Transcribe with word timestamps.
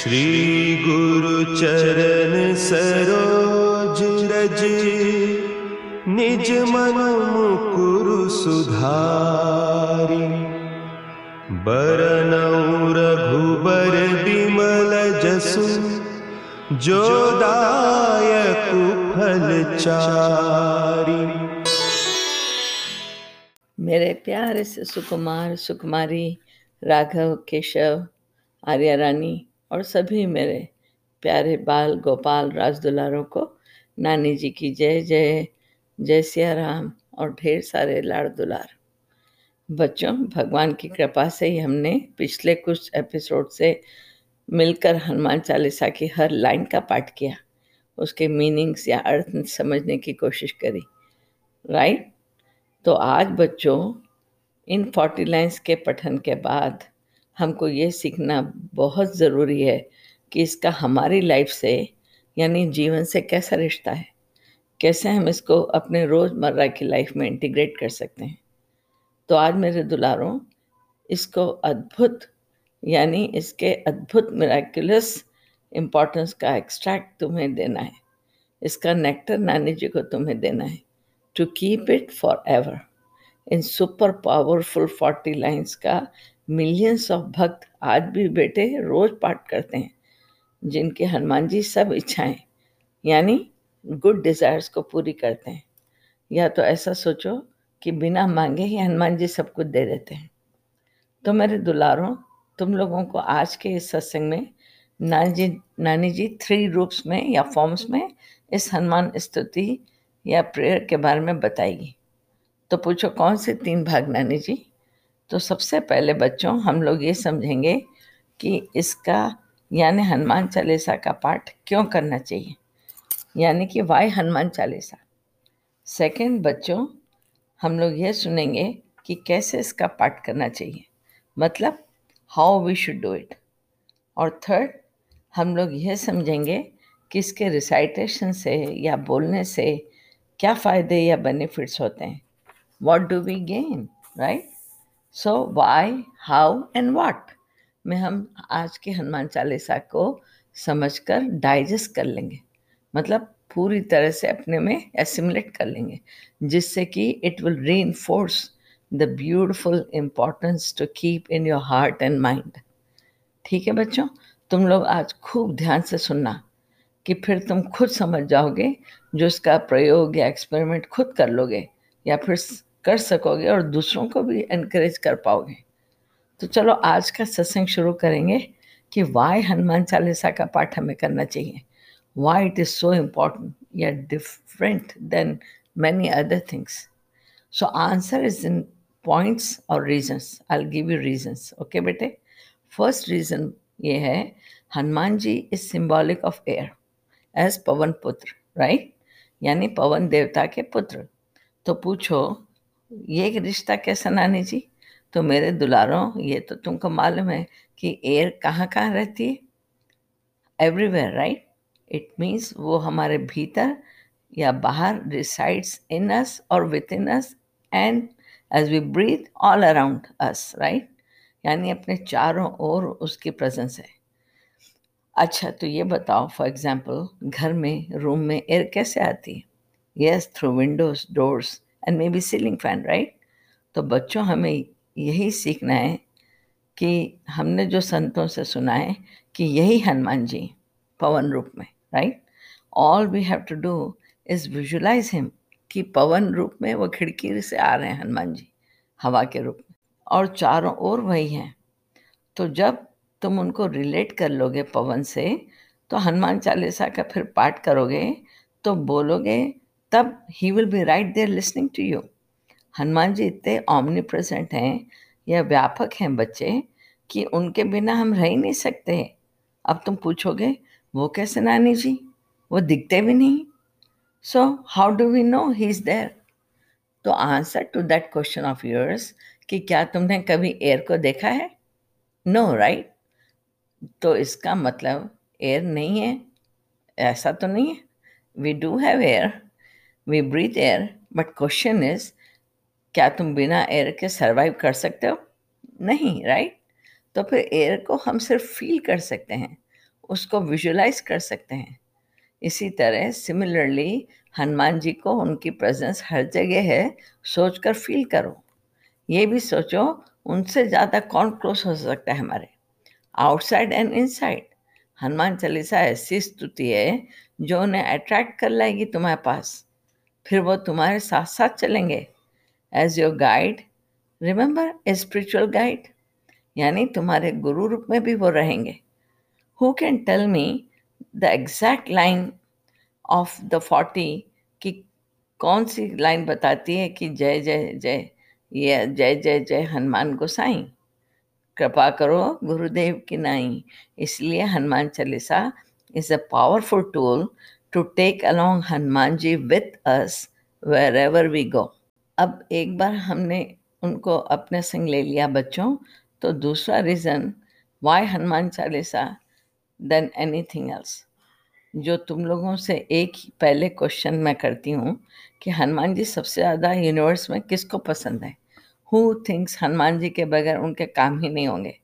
श्री 0.00 0.76
गुरु 0.88 1.56
चरण 1.56 2.54
सरोज 2.54 4.02
रज, 4.32 4.60
निज 6.08 6.50
मन 6.50 6.98
मुकुरु 7.32 8.28
सुधारी। 8.28 10.26
बरनऊ 11.54 12.92
रघुबर 12.92 14.24
बिमल 14.24 15.20
जसु, 15.24 15.66
जो 16.76 17.30
दायक 17.30 18.68
फल 19.14 19.76
चारी। 19.76 21.26
मेरे 23.84 24.14
प्यारे 24.14 24.64
से 24.64 24.84
सुकुमार, 24.84 25.56
सुकुमारी, 25.56 26.38
राघव, 26.84 27.34
केशव, 27.34 28.06
आर्या 28.68 28.94
रानी 28.94 29.46
और 29.70 29.82
सभी 29.82 30.26
मेरे 30.26 30.68
प्यारे 31.22 31.56
बाल 31.56 31.94
गोपाल 31.94 32.50
राजदुलारों 32.50 33.24
को, 33.24 33.56
नानी 33.98 34.36
जी 34.36 34.50
की 34.50 34.74
जय 34.74 35.00
जय 35.00 35.46
जय 36.00 36.22
सिया 36.22 36.52
राम 36.52 36.92
और 37.18 37.34
ढेर 37.34 37.60
सारे 37.60 38.00
लाड़ 38.00 38.28
दुलार 38.28 38.68
बच्चों, 39.70 40.16
भगवान 40.16 40.72
की 40.72 40.88
कृपा 40.88 41.28
से 41.28 41.46
ही 41.46 41.58
हमने 41.58 42.08
पिछले 42.18 42.54
कुछ 42.54 42.90
एपिसोड 42.94 43.50
से 43.50 43.80
मिलकर 44.52 44.96
हनुमान 44.96 45.40
चालीसा 45.40 45.88
की 45.88 46.06
हर 46.06 46.30
लाइन 46.30 46.64
का 46.64 46.80
पाठ 46.80 47.10
किया। 47.18 47.36
उसके 47.98 48.28
मीनिंग्स 48.28 48.88
या 48.88 48.98
अर्थ 48.98 49.46
समझने 49.46 49.98
की 49.98 50.12
कोशिश 50.12 50.52
करी। 50.52 50.80
राइट? 51.70 52.12
तो 52.84 52.92
आज 52.92 53.26
बच्चों, 53.26 53.94
इन 54.68 54.90
फोर्टी 54.90 55.24
लाइन्स 55.24 55.58
के 55.58 55.74
पठन 55.74 56.18
के 56.18 56.34
बाद 56.34 56.84
हमको 57.40 57.68
ये 57.68 57.90
सीखना 57.90 58.52
बहुत 58.74 59.16
ज़रूरी 59.16 59.62
है 59.62 59.88
कि 60.32 60.42
इसका 60.42 60.70
हमारी 60.70 61.20
लाइफ 61.20 61.48
से, 61.48 61.88
यानी 62.38 62.66
जीवन 62.70 63.04
से 63.04 63.20
कैसा 63.20 63.56
रिश्ता 63.56 63.92
है? 63.92 64.04
कैसे 64.80 65.08
हम 65.08 65.28
इसको 65.28 65.60
अपने 65.60 66.06
रोज़मर्रा 66.06 66.66
की 66.66 66.84
लाइफ 66.84 67.12
में 67.16 67.26
इंटीग्रेट 67.26 67.74
कर 67.80 67.88
सकते 67.88 68.24
हैं? 68.24 68.38
तो 69.28 69.34
आज 69.34 69.54
मेरे 69.54 69.82
दुलारों, 69.82 70.40
इसको 71.10 71.46
अद्भुत, 71.46 72.20
यानी 72.84 73.24
इसके 73.24 73.72
अद्भुत 73.74 74.28
मेराकुलस 74.32 75.24
इम्पोर्टेंस 75.72 76.32
का 76.32 76.56
एक्सट्रैक्ट 76.56 77.20
तुम्हें 77.20 77.54
देना 77.54 77.80
है। 77.80 77.92
इसका 78.62 78.94
नेक्टर 78.94 79.38
नानी 79.38 79.72
जी 79.72 79.88
को 79.88 80.00
तुम्हें 80.02 80.38
देना 80.40 80.64
है। 80.64 80.78
To 81.36 81.46
keep 81.46 81.90
it 81.90 82.10
forever 82.48 82.80
in 83.52 83.60
super 83.60 84.12
powerful 84.12 84.86
forty 84.86 85.34
lines 85.34 85.74
का 85.74 86.06
मिलियंस 86.50 87.10
ऑफ़ 87.10 87.24
भक्त 87.30 87.66
आज 87.82 88.02
भी 88.02 88.28
बेटे 88.28 88.64
रोज 88.82 89.10
पाठ 89.22 89.46
करते 89.48 89.76
हैं 89.76 89.90
जिनके 90.62 91.04
हनुमान 91.04 91.48
जी 91.48 91.62
सब 91.62 91.92
इच्छाएँ 91.92 92.36
यानी 93.04 93.38
गुड 93.84 94.22
डिज़ायर्स 94.22 94.68
को 94.68 94.82
पूरी 94.82 95.12
करते 95.12 95.50
हैं 95.50 95.62
या 96.30 96.48
तो 96.48 96.62
ऐसा 96.62 96.92
सोचो 96.92 97.36
कि 97.82 97.92
बिना 97.92 98.26
मांगे 98.26 98.64
ही 98.64 98.76
हनुमान 98.76 99.16
जी 99.16 99.26
सब 99.26 99.52
कुछ 99.52 99.66
दे 99.66 99.84
देते 99.86 100.14
हैं 100.14 100.30
तो 101.24 101.32
मेरे 101.32 101.58
दुलारों 101.58 102.14
तुम 102.58 102.74
लोगों 102.74 103.04
को 103.04 103.18
आज 103.18 103.56
के 103.56 103.68
इस 103.68 103.90
सत्संग 103.90 104.28
में 104.30 104.46
नानी 105.00 105.32
जी 105.32 105.48
नानी 105.80 106.10
जी 106.10 106.28
थ्री 106.40 106.66
रूप्स 106.66 107.06
में 107.06 107.22
या 107.28 107.42
फॉर्म्स 107.42 107.88
में 107.90 108.02
इस 108.52 108.72
हनुमान 108.74 109.12
स्तुति 109.16 109.78
या 110.26 110.42
प्रेयर 110.42 110.84
के 110.84 110.96
बारे 110.96 111.20
में 111.20 111.40
बताएगी 111.40 111.94
तो 112.70 112.76
पूछो 112.76 113.08
कौन 113.08 113.36
से 113.36 113.54
तीन 113.54 113.84
भाग 113.84 114.08
नानी 114.08 114.38
जी 114.38 114.69
तो 115.30 115.38
सबसे 115.38 115.80
पहले 115.80 116.14
बच्चों, 116.14 116.60
हम 116.60 116.82
लोग 116.82 117.04
ये 117.04 117.14
समझेंगे 117.14 117.86
कि 118.40 118.68
इसका, 118.76 119.36
यानी 119.72 120.02
हनुमान 120.02 120.46
चालीसा 120.46 120.96
का 120.96 121.12
पाठ 121.12 121.50
क्यों 121.66 121.84
करना 121.84 122.18
चाहिए? 122.18 122.54
यानी 123.36 123.66
कि 123.66 123.80
वाई 123.80 124.08
हनुमान 124.08 124.48
चालीसा? 124.48 124.96
सेकंड 125.86 126.42
बच्चों, 126.42 126.86
हम 127.60 127.78
लोग 127.80 127.98
ये 127.98 128.12
सुनेंगे 128.12 128.82
कि 129.06 129.14
कैसे 129.14 129.58
इसका 129.58 129.86
पाठ 129.86 130.24
करना 130.24 130.48
चाहिए। 130.48 130.84
मतलब 131.38 131.78
how 132.28 132.64
we 132.64 132.74
should 132.74 133.00
do 133.00 133.14
it 133.14 133.34
और 134.16 134.40
थर्ड 134.48 134.70
हम 135.36 135.56
लोग 135.56 135.70
यह 135.72 135.96
समझेंगे 135.96 136.72
कि 137.10 137.18
इसके 137.18 137.48
रिसाइटेशन 137.48 138.32
से 138.32 138.54
या 138.80 138.96
बोलने 138.96 139.44
से 139.44 139.90
क्या 140.40 140.54
फ़ायदे 140.54 141.00
या 141.00 141.16
बेनिफिट्स 141.16 141.80
होते 141.80 142.04
हैं। 142.04 142.20
What 142.82 143.00
do 143.00 143.20
we 143.20 143.34
gain 143.34 143.88
right 144.18 144.50
so 145.14 145.32
why 145.52 146.02
how 146.18 146.62
and 146.76 146.90
what 146.94 147.30
में 147.86 147.96
हम 147.96 148.34
आज 148.50 148.76
के 148.78 148.90
हनुमान 148.90 149.26
चालीसा 149.26 149.78
को 149.78 150.20
समझकर 150.56 151.20
डाइजेस्ट 151.20 151.94
कर 151.94 152.04
लेंगे। 152.04 152.38
मतलब 152.94 153.34
पूरी 153.54 153.80
तरह 153.80 154.10
से 154.10 154.28
अपने 154.28 154.58
में 154.58 154.90
एसिमुलेट 154.96 155.56
कर 155.56 155.66
लेंगे। 155.66 156.00
जिससे 156.42 156.84
कि 156.84 157.08
it 157.10 157.42
will 157.42 157.56
reinforce 157.80 158.50
the 158.92 159.08
beautiful 159.08 159.84
importance 159.94 160.74
to 160.78 160.86
keep 160.96 161.30
in 161.30 161.46
your 161.46 161.62
heart 161.62 162.02
and 162.02 162.18
mind 162.20 162.60
ठीक 163.44 163.66
है 163.66 163.72
बच्चों? 163.72 164.06
तुम 164.50 164.68
लोग 164.68 164.84
आज 164.84 165.12
खूब 165.22 165.54
ध्यान 165.56 165.82
से 165.82 165.98
सुनना 165.98 166.42
कि 167.06 167.14
फिर 167.14 167.38
तुम 167.38 167.62
खुद 167.62 167.88
समझ 167.88 168.22
जाओगे 168.22 168.74
जो 169.14 169.26
इसका 169.26 169.58
प्रयोग 169.58 170.16
या 170.16 170.26
एक्सपेरिमेंट 170.26 170.86
खुद 170.86 171.12
कर 171.18 171.28
लोगे 171.28 171.68
या 172.06 172.16
फिर 172.16 172.36
कर 172.84 172.96
सकोगे 172.98 173.48
और 173.48 173.62
दूसरों 173.62 174.08
को 174.08 174.22
भी 174.22 174.40
इनक्रेज 174.42 174.98
कर 174.98 175.14
पाओगे। 175.14 175.56
तो 176.40 176.46
चलो, 176.46 176.72
आज 176.72 177.10
का 177.10 177.24
सत्संग 177.24 177.66
शुरू 177.66 177.92
करेंगे 177.92 178.38
कि 178.92 179.02
वाई 179.02 179.40
हनुमान 179.42 179.84
चालीसा 179.84 180.30
का 180.30 180.44
पाठ 180.46 180.78
हमें 180.78 180.94
करना 180.96 181.24
चाहिए। 181.24 181.60
Why 182.16 182.46
it 182.46 182.58
is 182.58 182.68
so 182.68 182.92
important 182.94 183.54
या 183.76 183.90
different 183.90 184.92
than 185.00 185.38
many 185.78 186.08
other 186.08 186.40
things 186.52 186.88
so 187.54 187.66
answer 187.66 188.24
is 188.24 188.46
in 188.46 188.60
points 189.04 189.60
और 189.70 189.86
reasons 189.86 190.40
I 190.50 190.64
give 190.64 190.90
you 190.90 190.98
reasons 190.98 191.52
okay 191.60 191.80
बेटे? 191.80 192.16
फ़र्स्ट 192.72 193.08
रीज़न 193.08 193.52
ये 193.84 193.96
है, 193.98 194.32
Hanuman 194.76 195.16
ji 195.18 195.34
is 195.52 195.60
symbolic 195.60 196.24
of 196.24 196.40
air 196.48 196.70
as 197.34 197.62
Pavan 197.64 197.92
Putra 198.02 198.34
right 198.58 198.92
यानी 199.42 199.68
पवन 199.68 200.08
देवता 200.08 200.46
के 200.46 200.62
पुत्र। 200.64 201.06
तो 201.66 201.74
पूछो 201.74 202.46
ये 202.90 203.38
रिश्ता 203.38 203.74
कैसा, 203.76 204.10
नानी 204.10 204.42
जी? 204.42 204.66
तो 205.12 205.22
मेरे 205.22 205.50
दुलारों, 205.52 206.20
ये 206.20 206.40
तो 206.40 206.54
तुमको 206.54 206.88
मालूम 206.90 207.28
है 207.30 207.46
कि 207.78 208.00
एयर 208.04 208.38
कहाँ 208.42 208.66
कहाँ 208.66 208.92
रहती 208.94 209.28
है? 209.28 209.38
एवरीवेयर 210.58 211.12
राइट 211.12 211.46
इट 211.90 212.08
मीन्स 212.20 212.52
वो 212.56 212.78
हमारे 212.78 213.18
भीतर 213.18 213.76
या 214.38 214.52
बाहर 214.52 215.00
रिसाइड्स 215.08 215.80
इन 215.90 216.10
अस 216.10 216.40
और 216.50 216.66
within 216.92 217.06
us 217.10 217.34
and 217.72 218.08
as 218.50 218.70
we 218.70 218.80
breathe 218.80 219.30
all 219.40 219.62
around 219.62 220.06
us 220.20 220.52
right 220.58 220.88
यानी 221.44 221.70
अपने 221.70 221.96
चारों 221.96 222.50
ओर 222.60 222.84
उसकी 222.84 223.30
प्रेजेंस 223.30 223.78
है। 223.78 223.86
अच्छा 225.16 225.50
तो 225.50 225.66
ये 225.66 225.84
बताओ 225.84 226.28
फॉर 226.28 226.46
एग्जांपल 226.46 227.08
घर 227.24 227.52
में 227.52 227.86
रूम 227.92 228.18
में 228.18 228.36
एयर 228.36 228.70
कैसे 228.74 229.00
आती 229.00 229.34
है? 229.34 229.42
Yes 229.96 230.30
through 230.36 230.52
windows 230.58 231.06
doors 231.14 231.60
and 231.88 231.98
maybe 232.08 232.20
ceiling 232.20 232.58
fan 232.58 232.84
right 232.84 233.16
तो 233.74 233.82
बच्चों, 233.82 234.24
हमें 234.24 234.64
यही 234.98 235.30
सीखना 235.30 235.74
है 235.74 236.00
कि 236.76 237.16
हमने 237.30 237.66
जो 237.66 237.80
संतों 237.80 238.26
से 238.26 238.44
सुना 238.44 238.72
है 238.72 238.96
कि 239.34 239.44
यही 239.44 239.78
हनुमान 239.78 240.26
जी 240.26 240.54
पवन 241.00 241.26
रूप 241.30 241.52
में 241.58 241.66
right 241.94 242.22
all 242.74 243.06
we 243.06 243.22
have 243.22 243.40
to 243.40 243.54
do 243.54 243.96
is 244.26 244.50
visualise 244.50 245.10
him 245.12 245.30
कि 245.70 245.82
पवन 245.82 246.34
रूप 246.34 246.54
में 246.62 246.74
वो 246.74 246.88
खिड़की 246.88 247.42
से 247.42 247.56
आ 247.56 247.74
रहे 247.74 247.88
हैं 247.88 248.00
हनुमान 248.00 248.34
जी, 248.34 248.48
हवा 249.02 249.24
के 249.24 249.40
रूप 249.40 249.58
में। 249.70 249.74
और 250.10 250.26
चारों 250.26 250.74
ओर 250.74 251.00
वही 251.00 251.28
हैं। 251.28 251.56
तो 252.36 252.48
जब 252.48 252.86
तुम 253.22 253.38
उनको 253.38 253.66
रिलेट 253.66 254.12
कर 254.12 254.28
लोगे 254.28 254.62
पवन 254.62 255.02
से 255.02 255.46
तो 255.90 255.96
हनुमान 255.96 256.38
चालीसा 256.38 256.88
का 256.88 257.02
फिर 257.02 257.24
पाठ 257.24 257.64
करोगे 257.64 258.16
तो 258.64 258.74
बोलोगे 258.74 259.54
तब 259.92 260.26
ही 260.30 260.50
will 260.50 260.66
be 260.66 260.82
right 260.84 261.14
there 261.14 261.28
listening 261.28 261.68
to 261.76 261.82
you 261.82 262.02
Hanuman 262.78 263.14
ji 263.14 263.26
इतने 263.26 263.58
ऑमनी 263.68 264.00
प्रेजेंट 264.00 264.54
हैं 264.54 264.86
या 265.28 265.42
व्यापक 265.42 265.90
हैं 266.00 266.16
बच्चे 266.16 266.62
कि 267.10 267.24
उनके 267.24 267.64
बिना 267.64 267.94
हम 267.94 268.14
रह 268.14 268.24
ही 268.24 268.36
नहीं 268.36 268.52
सकते। 268.52 269.14
अब 269.68 269.82
तुम 269.86 269.96
पूछोगे 269.96 270.56
वो 270.94 271.08
कैसे 271.08 271.40
नानी 271.40 271.74
जी? 271.74 271.98
वो 272.52 272.60
दिखते 272.60 273.02
भी 273.02 273.14
नहीं। 273.14 273.44
So 274.22 274.64
how 274.66 274.90
do 274.90 275.08
we 275.08 275.22
know 275.22 275.50
he 275.50 275.68
is 275.68 275.84
there 275.84 276.14
तो 277.04 277.10
answer 277.10 277.62
to 277.62 277.82
that 277.82 278.10
question 278.12 278.44
of 278.44 278.66
yours 278.66 279.14
कि 279.48 279.58
क्या 279.58 279.84
तुमने 279.84 280.18
कभी 280.22 280.58
एयर 280.62 280.84
को 280.88 280.96
देखा 280.96 281.28
है? 281.28 281.50
No 282.26 282.46
no, 282.46 282.54
right 282.54 282.78
right? 282.78 283.92
तो 284.02 284.16
इसका 284.16 284.54
मतलब 284.54 285.18
एयर 285.40 285.62
नहीं 285.62 286.00
है। 286.00 286.20
ऐसा 286.98 287.32
तो 287.32 287.46
नहीं 287.46 287.74
है। 287.74 287.80
We 288.38 288.52
do 288.52 288.76
have 288.78 289.02
air 289.02 289.49
we 290.10 290.20
breathe 290.24 290.56
air 290.58 290.88
but 291.16 291.34
question 291.38 291.82
is 291.84 292.10
क्या 292.94 293.08
तुम 293.08 293.34
बिना 293.34 293.62
एयर 293.62 293.90
के 294.00 294.08
सरवाइव 294.08 294.54
कर 294.60 294.72
सकते 294.74 295.06
हो? 295.06 295.18
नहीं 295.82 296.24
राइट 296.26 296.56
तो 297.16 297.22
फिर 297.22 297.48
एयर 297.52 297.76
को 297.86 297.96
हम 297.96 298.18
सिर्फ़ 298.18 298.44
फील 298.46 298.78
कर 298.78 298.98
सकते 299.00 299.34
हैं, 299.34 299.56
उसको 300.10 300.40
विजुलाइज 300.40 301.00
कर 301.00 301.18
सकते 301.18 301.54
हैं। 301.54 301.78
इसी 302.42 302.68
तरह 302.70 303.10
सिमिलरली 303.12 304.06
हनुमान 304.34 304.80
जी 304.80 304.92
को 304.94 305.12
उनकी 305.22 305.50
प्रेजेंस 305.52 306.02
हर 306.06 306.28
जगह 306.30 306.62
है, 306.64 306.96
सोचकर 307.24 307.72
फील 307.74 308.04
करो। 308.06 308.36
ये 309.08 309.24
भी 309.26 309.40
सोचो, 309.40 310.04
उनसे 310.26 310.66
ज़्यादा 310.66 311.00
कौन 311.00 311.30
क्लोज 311.32 311.62
हो 311.66 311.74
सकता 311.76 312.12
है 312.12 312.18
हमारे? 312.18 312.48
Outside 313.14 313.72
and 313.72 313.92
inside 313.92 314.46
Hanuman 314.98 315.36
Chalisa 315.36 315.80
ऐसी 315.80 316.20
स्तुति 316.20 316.70
है, 316.70 317.02
जो 317.40 317.62
उन्हें 317.62 317.82
अट्रैक्ट 317.84 318.38
कर 318.40 318.50
लाएगी 318.50 318.84
तुम्हारे 318.86 319.20
पास। 319.24 319.66
फिर 320.26 320.40
वो 320.40 320.56
तुम्हारे 320.56 320.98
साथ 321.00 321.24
साथ 321.26 321.56
चलेंगे। 321.58 322.06
As 322.72 322.98
your 322.98 323.14
guide 323.16 323.60
remember 324.20 324.72
a 324.88 324.94
spiritual 324.94 325.46
guide 325.50 325.88
यानी 326.56 326.86
तुम्हारे 326.86 327.32
गुरु 327.32 327.66
रूप 327.66 327.86
में 327.90 328.02
भी 328.02 328.14
वो 328.14 328.30
रहेंगे। 328.30 328.78
Who 329.60 329.72
can 329.72 329.96
tell 330.04 330.26
me 330.26 330.64
the 331.16 331.24
exact 331.24 331.90
line 331.90 332.32
of 333.10 333.40
the 333.44 333.58
forty 333.58 334.24
कि 334.62 334.72
कौन 335.40 335.64
सी 335.64 335.86
लाइन 335.96 336.24
बताती 336.24 336.76
है 336.76 336.88
कि 336.88 337.08
जय 337.08 337.40
जय 337.40 337.72
जय, 337.74 338.10
ये 338.52 338.86
जय 338.86 339.14
जय 339.14 339.40
जय 339.40 339.62
हनुमान 339.62 340.14
गोसाई? 340.16 340.62
कृपा 341.56 341.88
करो 341.90 342.38
गुरुदेव 342.44 343.00
की 343.08 343.16
नाई। 343.16 343.64
इसलिए 343.98 344.42
Hanuman 344.44 344.88
Chalisa 344.88 345.40
is 345.94 346.12
a 346.14 346.16
powerful 346.32 346.90
tool 346.94 347.28
to 347.72 347.82
take 347.96 348.24
along 348.24 348.62
Hanuman 348.70 349.16
ji 349.16 349.34
with 349.36 349.76
us 349.86 350.28
wherever 350.96 351.28
we 351.28 351.44
go 351.50 351.62
अब 352.18 352.38
एक 352.52 352.76
बार 352.78 352.94
हमने 352.94 353.56
उनको 353.82 354.16
अपने 354.36 354.62
संग 354.62 354.88
ले 354.88 355.02
लिया 355.02 355.28
बच्चों 355.28 355.76
तो 356.22 356.32
दूसरा 356.32 356.78
reason 356.78 357.32
why 357.82 358.06
Hanuman 358.06 358.48
Chalisa 358.48 359.04
than 359.80 360.10
anything 360.18 360.70
else 360.70 361.04
जो 361.74 361.96
तुम 361.96 362.24
लोगों 362.26 362.56
से 362.56 362.74
एक 362.90 363.12
ही 363.16 363.32
पहले 363.40 363.68
क्वेश्चन 363.68 364.14
मैं 364.14 364.34
करती 364.34 364.70
हूँ 364.70 364.98
कि 365.42 365.50
हनुमान 365.50 365.94
जी 365.94 366.04
सबसे 366.04 366.40
ज़्यादा 366.40 366.72
यूनिवर्स 366.72 367.30
में 367.30 367.40
किसको 367.40 367.78
पसंद 367.78 368.24
है? 368.24 368.34
हु 368.92 369.14
थिंक्स 369.28 369.56
हनुमान 369.62 369.98
जी 369.98 370.10
के 370.10 370.24
बगैर 370.24 370.56
उनके 370.56 370.86
काम 370.86 371.20
ही 371.20 371.28
नहीं 371.28 371.46
होंगे? 371.48 371.78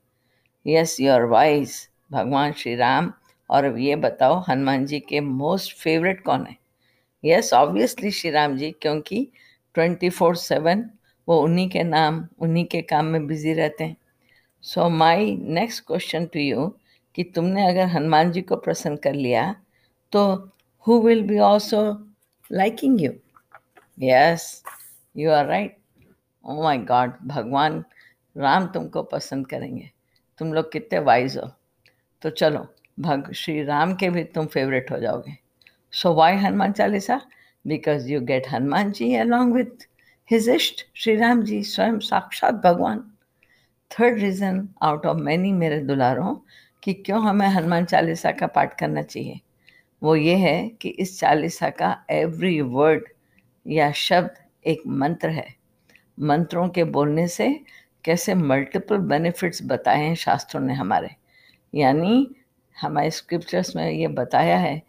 यस 0.66 0.96
योर 1.00 1.24
वाइज 1.24 1.76
भगवान 2.12 2.52
श्री 2.52 2.74
राम। 2.76 3.12
और 3.50 3.64
अब 3.64 3.78
ये 3.78 3.96
बताओ, 3.96 4.43
हनुमान 4.48 4.87
जी 4.87 5.00
के 5.00 5.20
मोस्ट 5.20 5.76
फेवरेट 5.76 6.22
कौन 6.25 6.46
है? 6.46 6.56
यस 7.25 7.52
ऑब्वियसली 7.54 8.10
श्री 8.10 8.31
राम 8.31 8.56
जी, 8.56 8.70
क्योंकि 8.72 9.28
ट्वेंटी 9.75 10.10
फोर 10.10 10.37
सेवन 10.37 10.90
वो 11.28 11.40
उन्हीं 11.43 11.69
के 11.70 11.82
नाम, 11.82 12.26
उन्हीं 12.40 12.64
के 12.64 12.81
काम 12.82 13.06
में 13.06 13.26
बिज़ी 13.26 13.52
रहते 13.52 13.84
हैं। 13.84 13.96
So 14.64 14.88
my 14.90 15.37
next 15.37 15.84
question 15.87 16.26
to 16.26 16.40
you 16.40 16.66
कि 17.14 17.25
तुमने 17.25 17.66
अगर 17.69 17.87
हनुमान 17.87 18.31
जी 18.32 18.40
को 18.43 18.56
प्रसन्न 18.56 18.96
कर 18.96 19.14
लिया 19.14 19.54
तो 20.12 20.22
who 20.87 21.00
will 21.02 21.22
be 21.22 21.38
also 21.38 21.82
liking 22.52 23.00
you 23.02 23.12
yes 23.98 24.62
you 25.16 25.31
are 25.31 25.46
right 25.46 25.76
oh 26.44 26.62
my 26.62 26.78
god 26.88 27.12
भगवान 27.26 27.84
राम 28.37 28.66
तुमको 28.66 29.02
पसंद 29.02 29.46
करेंगे। 29.46 29.90
तुम 30.38 30.52
लोग 30.54 30.70
कितने 30.72 30.98
वाइज 31.00 31.37
हो। 31.37 31.50
तो 32.22 32.31
चलो 32.31 32.66
भग, 32.98 33.32
श्री 33.32 33.62
राम 33.62 33.94
के 33.94 34.10
भी 34.10 34.25
तुम 34.25 34.46
फेवरेट 34.46 34.90
हो 34.90 34.98
जाओगे। 34.98 35.37
So 35.93 36.14
why 36.14 36.37
Hanuman 36.37 36.72
Chalisa 36.72 37.20
because 37.66 38.08
you 38.12 38.20
get 38.20 38.48
Hanuman 38.48 38.93
ji 38.93 39.14
along 39.14 39.54
with 39.54 39.87
his 40.31 40.48
इष्ट 40.48 40.87
श्री 40.94 41.16
राम 41.16 41.43
जी 41.43 41.62
स्वयं 41.62 41.98
साक्षात 41.98 42.54
भगवान 42.54 43.04
third 43.90 44.19
reason 44.19 44.69
out 44.82 45.06
of 45.06 45.16
many 45.16 45.52
मेरे 45.52 45.78
दुलारों 45.81 46.34
कि 46.82 46.93
क्यों 46.94 47.22
हमें 47.22 47.46
हनुमान 47.46 47.84
चालीसा 47.84 48.31
का 48.31 48.46
पाठ 48.46 48.78
करना 48.78 49.02
चाहिए। 49.02 49.40
वो 50.02 50.16
ये 50.16 50.34
है 50.37 50.69
कि 50.69 50.88
इस 50.88 51.19
चालीसा 51.20 51.70
का 51.70 51.96
एवरी 52.10 52.60
वर्ड 52.60 53.04
या 53.66 53.93
शब्द 53.93 54.31
एक 54.66 54.82
मंत्र 54.87 55.28
है। 55.28 55.46
मंत्रों 56.20 56.69
के 56.69 56.84
बोलने 56.84 57.28
से 57.28 57.48
कैसे 58.04 58.34
मल्टीपल 58.34 58.96
बेनिफिट्स 58.96 59.60
बताए 59.62 60.02
हैं 60.02 60.14
शास्त्रों 60.14 60.60
ने 60.62 60.75
हमारे। 60.75 61.10
यानी 61.75 62.37
हमारे 62.81 63.11
स्क्रिप्चर्स 63.11 63.75
में 63.76 63.90
ये 63.90 64.08
बताया 64.08 64.56
है 64.58 64.82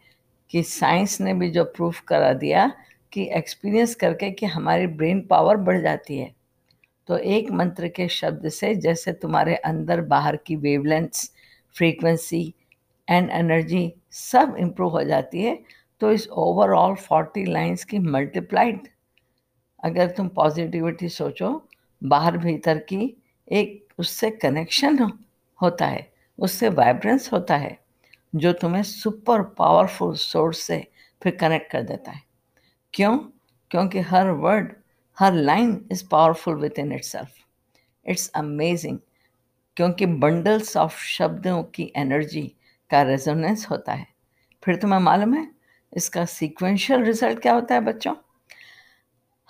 कि 0.50 0.62
साइंस 0.62 1.20
ने 1.20 1.34
भी 1.34 1.50
जो 1.50 1.64
प्रूफ 1.64 2.00
करा 2.00 2.32
दिया 2.32 2.70
कि 3.12 3.28
एक्सपीरियंस 3.32 3.94
करके 3.94 4.30
कि 4.30 4.46
हमारी 4.46 4.86
ब्रेन 4.86 5.20
पावर 5.20 5.56
बढ़ 5.56 5.80
जाती 5.82 6.18
है। 6.18 6.30
तो 7.08 7.16
एक 7.16 7.50
मंत्र 7.50 7.88
के 7.88 8.08
शब्द 8.08 8.48
से 8.48 8.74
जैसे 8.74 9.12
तुम्हारे 9.12 9.54
अंदर 9.56 10.00
बाहर 10.00 10.36
की 10.36 10.56
वेवलेंथ्स 10.56 11.30
फ्रीक्वेंसी 11.76 12.54
एंड 13.08 13.30
एनर्जी 13.30 13.92
सब 14.10 14.56
इम्प्रूव 14.58 14.90
हो 14.90 15.02
जाती 15.04 15.42
है 15.42 15.58
तो 16.00 16.10
इस 16.12 16.28
ओवरऑल 16.28 16.94
फोर्टी 16.94 17.44
लाइंस 17.44 17.84
की 17.84 17.98
मल्टीप्लाइड 17.98 18.88
अगर 19.84 20.10
तुम 20.10 20.28
पॉजिटिविटी 20.28 21.08
सोचो 21.08 21.50
बाहर 22.02 22.36
भीतर 22.38 22.78
की 22.78 23.16
एक 23.52 23.92
उससे 23.98 24.30
कनेक्शन 24.30 24.98
हो, 24.98 25.10
होता 25.62 25.86
है। 25.86 26.06
उससे 26.38 26.68
वाइब्रेंस 26.68 27.32
होता 27.32 27.56
है, 27.56 27.78
जो 28.34 28.52
तुम्हें 28.52 28.82
सुपर 28.82 29.42
पावरफुल 29.42 30.14
सोर्स 30.14 30.58
से 30.58 30.86
फिर 31.22 31.36
कनेक्ट 31.36 31.70
कर 31.72 31.82
देता 31.82 32.10
है। 32.10 32.22
क्यों? 32.94 33.18
क्योंकि 33.70 34.00
हर 34.00 34.30
word 34.30 34.72
her 35.18 35.34
line 35.34 35.88
is 35.92 36.04
powerful 36.10 36.54
within 36.78 36.92
it 36.92 37.26
it's 38.06 38.28
amazing 38.28 38.98
क्योंकि 39.76 40.06
बंडल्स 40.06 40.76
ऑफ़ 40.76 41.04
शब्दों 41.04 41.62
की 41.62 41.92
एनर्जी 41.96 42.54
का 42.90 43.02
रेजोनेंस 43.02 43.66
होता 43.70 43.92
है। 43.92 44.06
फिर 44.64 44.76
तुम्हें 44.76 45.00
मालूम 45.00 45.34
है, 45.34 45.50
इसका 45.96 46.24
सीक्वेंशियल 46.24 47.02
रिज़ल्ट 47.02 47.38
क्या 47.38 47.52
होता 47.52 47.74
है 47.74 47.80
बच्चों? 47.80 48.14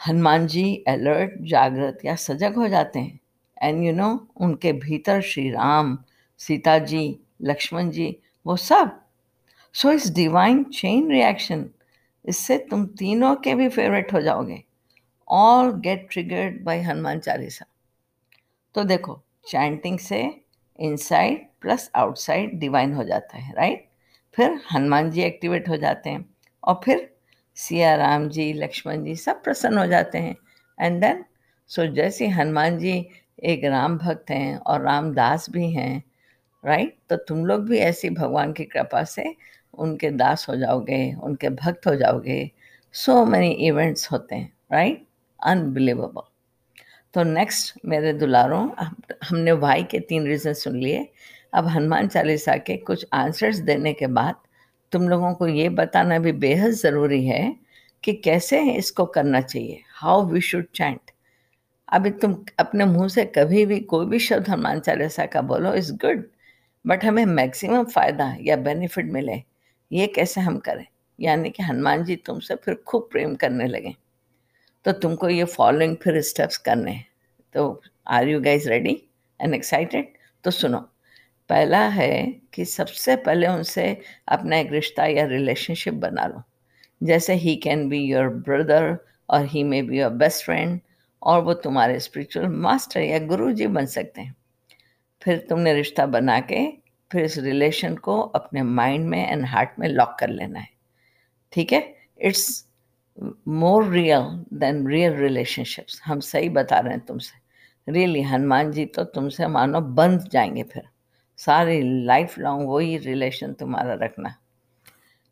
हनुमान 0.07 0.47
जी 0.47 0.85
अलर्ट 0.89 1.31
जागृत 1.41 1.99
या 2.05 2.15
सजग 2.15 2.55
हो 2.55 2.69
जाते 2.69 2.99
हैं। 2.99 3.21
एंड 3.63 3.85
यू 3.85 3.93
नो 3.93 4.29
उनके 4.37 4.73
भीतर 4.73 5.21
श्री 5.21 5.51
राम 5.51 5.99
सीता 6.41 6.79
जी, 6.79 7.19
लक्ष्मण 7.43 7.91
जी, 7.91 8.17
वो 8.47 8.57
सब। 8.57 9.01
सो 9.75 9.91
इस 9.93 10.11
डिवाइन 10.15 10.63
चेन 10.65 11.11
रिएक्शन 11.11 11.69
इससे 12.25 12.59
तुम 12.71 12.87
तीनों 12.99 13.35
के 13.37 13.55
भी 13.55 13.69
फेवरेट 13.69 14.13
हो 14.13 14.21
जाओगे। 14.21 14.63
All 15.29 15.71
get 15.81 16.09
triggered 16.13 16.63
by 16.65 16.81
Hanuman 16.81 17.19
Chalisa 17.21 17.67
तो 18.75 18.85
देखो 18.85 19.21
चैंटिंग 19.49 19.99
से 19.99 20.21
इनसाइड 20.79 21.47
प्लस 21.61 21.91
आउटसाइड 21.97 22.59
डिवाइन 22.61 22.93
हो 22.95 23.05
जाता 23.05 23.39
है 23.39 23.55
राइट 23.55 23.87
फिर 24.37 24.59
हनुमान 24.73 25.11
जी 25.11 25.23
एक्टिवेट 25.23 25.69
हो 25.69 25.77
जाते 25.77 26.11
हैं 26.11 26.25
और 26.65 26.81
फिर 26.85 27.09
सिया 27.57 27.95
राम 27.97 28.29
जी, 28.29 28.53
लक्ष्मण 28.53 29.05
जी 29.05 29.15
सब 29.17 29.43
प्रसन्न 29.43 29.79
हो 29.79 29.87
जाते 29.87 30.19
हैं। 30.19 30.37
एंड 30.79 31.01
देन 31.01 31.25
सो 31.71 31.87
जैसे 31.87 32.29
हनुमान 32.29 32.79
जी 32.79 33.07
एक 33.45 33.65
राम 33.65 33.97
भक्त 33.99 34.31
हैं 34.31 34.57
और 34.57 34.83
रामदास 34.83 35.51
भी 35.51 35.71
हैं 35.73 36.03
राइट 36.69 36.97
तो 37.11 37.17
तुम 37.19 37.45
लोग 37.47 37.69
भी 37.69 37.79
ऐसी 37.81 38.11
भगवान 38.13 38.53
की 38.53 38.65
कृपा 38.67 39.03
से 39.07 39.35
उनके 39.75 40.11
दास 40.13 40.47
हो 40.49 40.57
जाओगे, 40.57 41.15
उनके 41.15 41.49
भक्त 41.51 41.87
हो 41.87 41.95
जाओगे। 41.97 42.51
सो 42.95 43.25
मैनी 43.25 43.51
इवेंट्स 43.67 44.11
होते 44.13 44.35
हैं 44.35 44.53
राइट 44.73 45.07
अनबिलीवेबल 45.41 46.23
तो 47.15 47.23
नेक्स्ट 47.25 47.79
मेरे 47.87 48.13
दुलारों 48.15 48.69
हमने 49.29 49.53
वाई 49.55 49.83
के 49.85 49.99
तीन 50.01 50.27
रीज़न 50.27 50.53
सुन 50.55 50.77
लिए। 50.77 51.07
अब 51.53 51.67
हनुमान 51.67 52.09
चालीसा 52.09 52.57
के 52.59 52.77
कुछ 52.79 53.07
आंसर्स 53.15 53.59
देने 53.61 53.93
के 53.93 54.07
बाद 54.09 54.35
तुम 54.93 55.09
लोगों 55.09 55.33
को 55.35 55.47
ये 55.49 55.69
बताना 55.71 56.19
भी 56.19 56.33
बेहद 56.35 56.71
ज़रूरी 56.73 57.25
है 57.27 57.55
कि 58.05 58.13
कैसे 58.15 58.61
इसको 58.73 59.05
करना 59.07 59.41
चाहिए। 59.41 59.81
हाउ 59.95 60.27
वी 60.27 60.41
शुड 60.41 60.67
चैंट 60.75 61.11
अभी 61.89 62.11
तुम 62.13 62.35
अपने 62.59 62.85
मुँह 62.85 63.09
से 63.09 63.25
कभी 63.27 63.65
भी 63.67 63.79
कोई 63.91 64.07
भी 64.07 64.19
शब्द 64.19 64.49
हनुमान 64.49 64.81
चालीसा 64.81 65.27
का 65.27 65.43
बोलो 65.43 65.75
इज़ 65.75 65.93
गुड 65.97 66.25
बट 66.85 67.05
हमें 67.05 67.25
मैक्सिमम 67.27 67.85
फ़ायदा 67.85 68.35
या 68.41 68.57
बेनिफिट 68.59 69.13
मिले, 69.13 69.43
ये 69.91 70.07
कैसे 70.07 70.41
हम 70.41 70.59
करें? 70.59 70.87
यानी 71.19 71.51
कि 71.51 71.63
हनुमान 71.63 72.05
जी 72.05 72.17
तुमसे 72.17 72.55
फिर 72.57 72.75
खूब 72.87 73.09
प्रेम 73.13 73.35
करने 73.37 73.67
लगें। 73.67 73.93
तो 74.85 74.93
तुमको 74.93 75.29
ये 75.29 75.45
फॉलोइंग 75.47 75.97
फिर 75.97 76.21
स्टेप्स 76.23 76.57
करने 76.59 76.91
हैं। 76.91 77.07
तो 77.55 77.83
are 78.09 78.29
you 78.29 78.41
guys 78.41 78.69
ready 78.71 79.03
and 79.41 79.55
excited 79.55 80.13
तो 80.45 80.51
सुनो, 80.51 80.79
पहला 81.51 81.81
है 81.89 82.11
कि 82.55 82.65
सबसे 82.65 83.17
पहले 83.19 83.47
उनसे 83.47 83.87
अपना 84.29 84.57
एक 84.57 84.73
रिश्ता 84.73 85.07
या 85.07 85.25
रिलेशनशिप 85.27 85.95
बना 85.97 86.27
लो। 86.27 86.43
जैसे 87.01 87.35
he 87.37 87.57
can 87.59 87.89
be 87.89 87.99
your 88.01 88.29
brother 88.29 88.97
और 89.31 89.47
he 89.47 89.65
may 89.65 89.83
be 89.83 89.99
your 90.01 90.11
best 90.13 90.45
friend 90.45 90.81
और 91.23 91.43
वो 91.43 91.55
तुम्हारे 91.57 92.01
स्पिरिचुअल 92.01 92.49
मास्टर 92.49 93.01
या 93.01 93.19
गुरु 93.27 93.53
जी 93.53 93.67
बन 93.69 93.87
सकते 93.89 94.21
हैं। 94.21 94.35
फिर 95.23 95.47
तुमने 95.49 95.75
रिश्ता 95.75 96.07
बना 96.07 96.41
के 96.41 96.89
फिर 97.13 97.25
इस 97.25 97.39
रिलेशन 97.39 97.97
को 97.97 98.21
अपने 98.21 98.63
माइंड 98.63 99.07
में 99.07 99.31
एंड 99.31 99.45
हार्ट 99.45 99.71
में 99.79 99.89
लॉक 99.89 100.17
कर 100.21 100.29
लेना 100.29 100.59
है। 100.59 100.69
ठीक 101.53 101.73
है? 101.73 101.97
It's 102.19 102.69
more 103.49 103.89
real 103.89 104.45
than 104.53 104.89
real 104.89 105.13
relationships 105.13 106.01
हम 106.05 106.21
सही 106.21 106.49
बता 106.49 106.79
रहे 106.79 106.93
हैं 106.93 107.07
तुमसे। 107.07 107.93
रियली 107.93 108.23
हनुमान 108.23 108.73
जी 108.73 108.87
तो 108.87 109.05
तुमसे 109.05 109.47
मानो 109.47 109.81
बंध 109.81 110.29
जाएँगे 110.29 110.63
फिर। 110.63 110.83
सारी 111.37 112.05
लाइफ 112.05 112.39
लॉन्ग 112.39 112.69
वही 112.69 112.99
रिलेशन 112.99 113.53
तुम्हारा 113.53 113.95
रखना। 113.95 114.35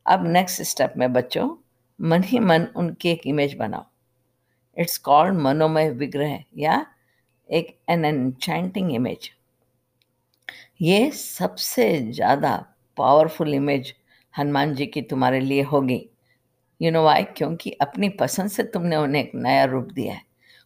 अब 0.07 0.27
नेक्स्ट 0.27 0.63
स्टेप 0.63 0.95
में 0.97 1.13
बच्चों, 1.13 1.57
मन 2.01 2.23
ही 2.23 2.39
मन 2.39 2.67
उनकी 2.77 3.09
एक 3.09 3.27
इमेज 3.27 3.55
बनाओ। 3.55 3.85
इट्स 4.79 4.99
कॉल्ड 4.99 5.35
मनोमय 5.35 5.91
विग्रह 5.91 6.45
या 6.57 6.87
एक 7.51 7.79
एन 7.89 8.05
एनचैंटिंग 8.05 8.93
इमेज 8.93 9.31
ये 10.81 11.11
सबसे 11.11 12.13
ज़्यादा 12.13 12.55
पावरफुल 12.97 13.55
इमेज 13.55 13.93
हनुमान 14.35 14.75
जी 14.75 14.87
की 14.87 15.03
तुम्हारे 15.03 15.41
लिए 15.41 15.63
होगी। 15.63 16.01
यू 16.81 16.91
नो 16.91 17.03
वाई 17.05 17.23
क्योंकि 17.37 17.71
अपनी 17.73 18.09
पसंद 18.09 18.51
से 18.51 18.63
तुमने 18.65 18.97
उन्हें 18.97 19.23
एक 19.23 19.31
नया 19.35 19.65
रूप 19.65 19.89
दिया 19.93 20.15
है। 20.15 20.23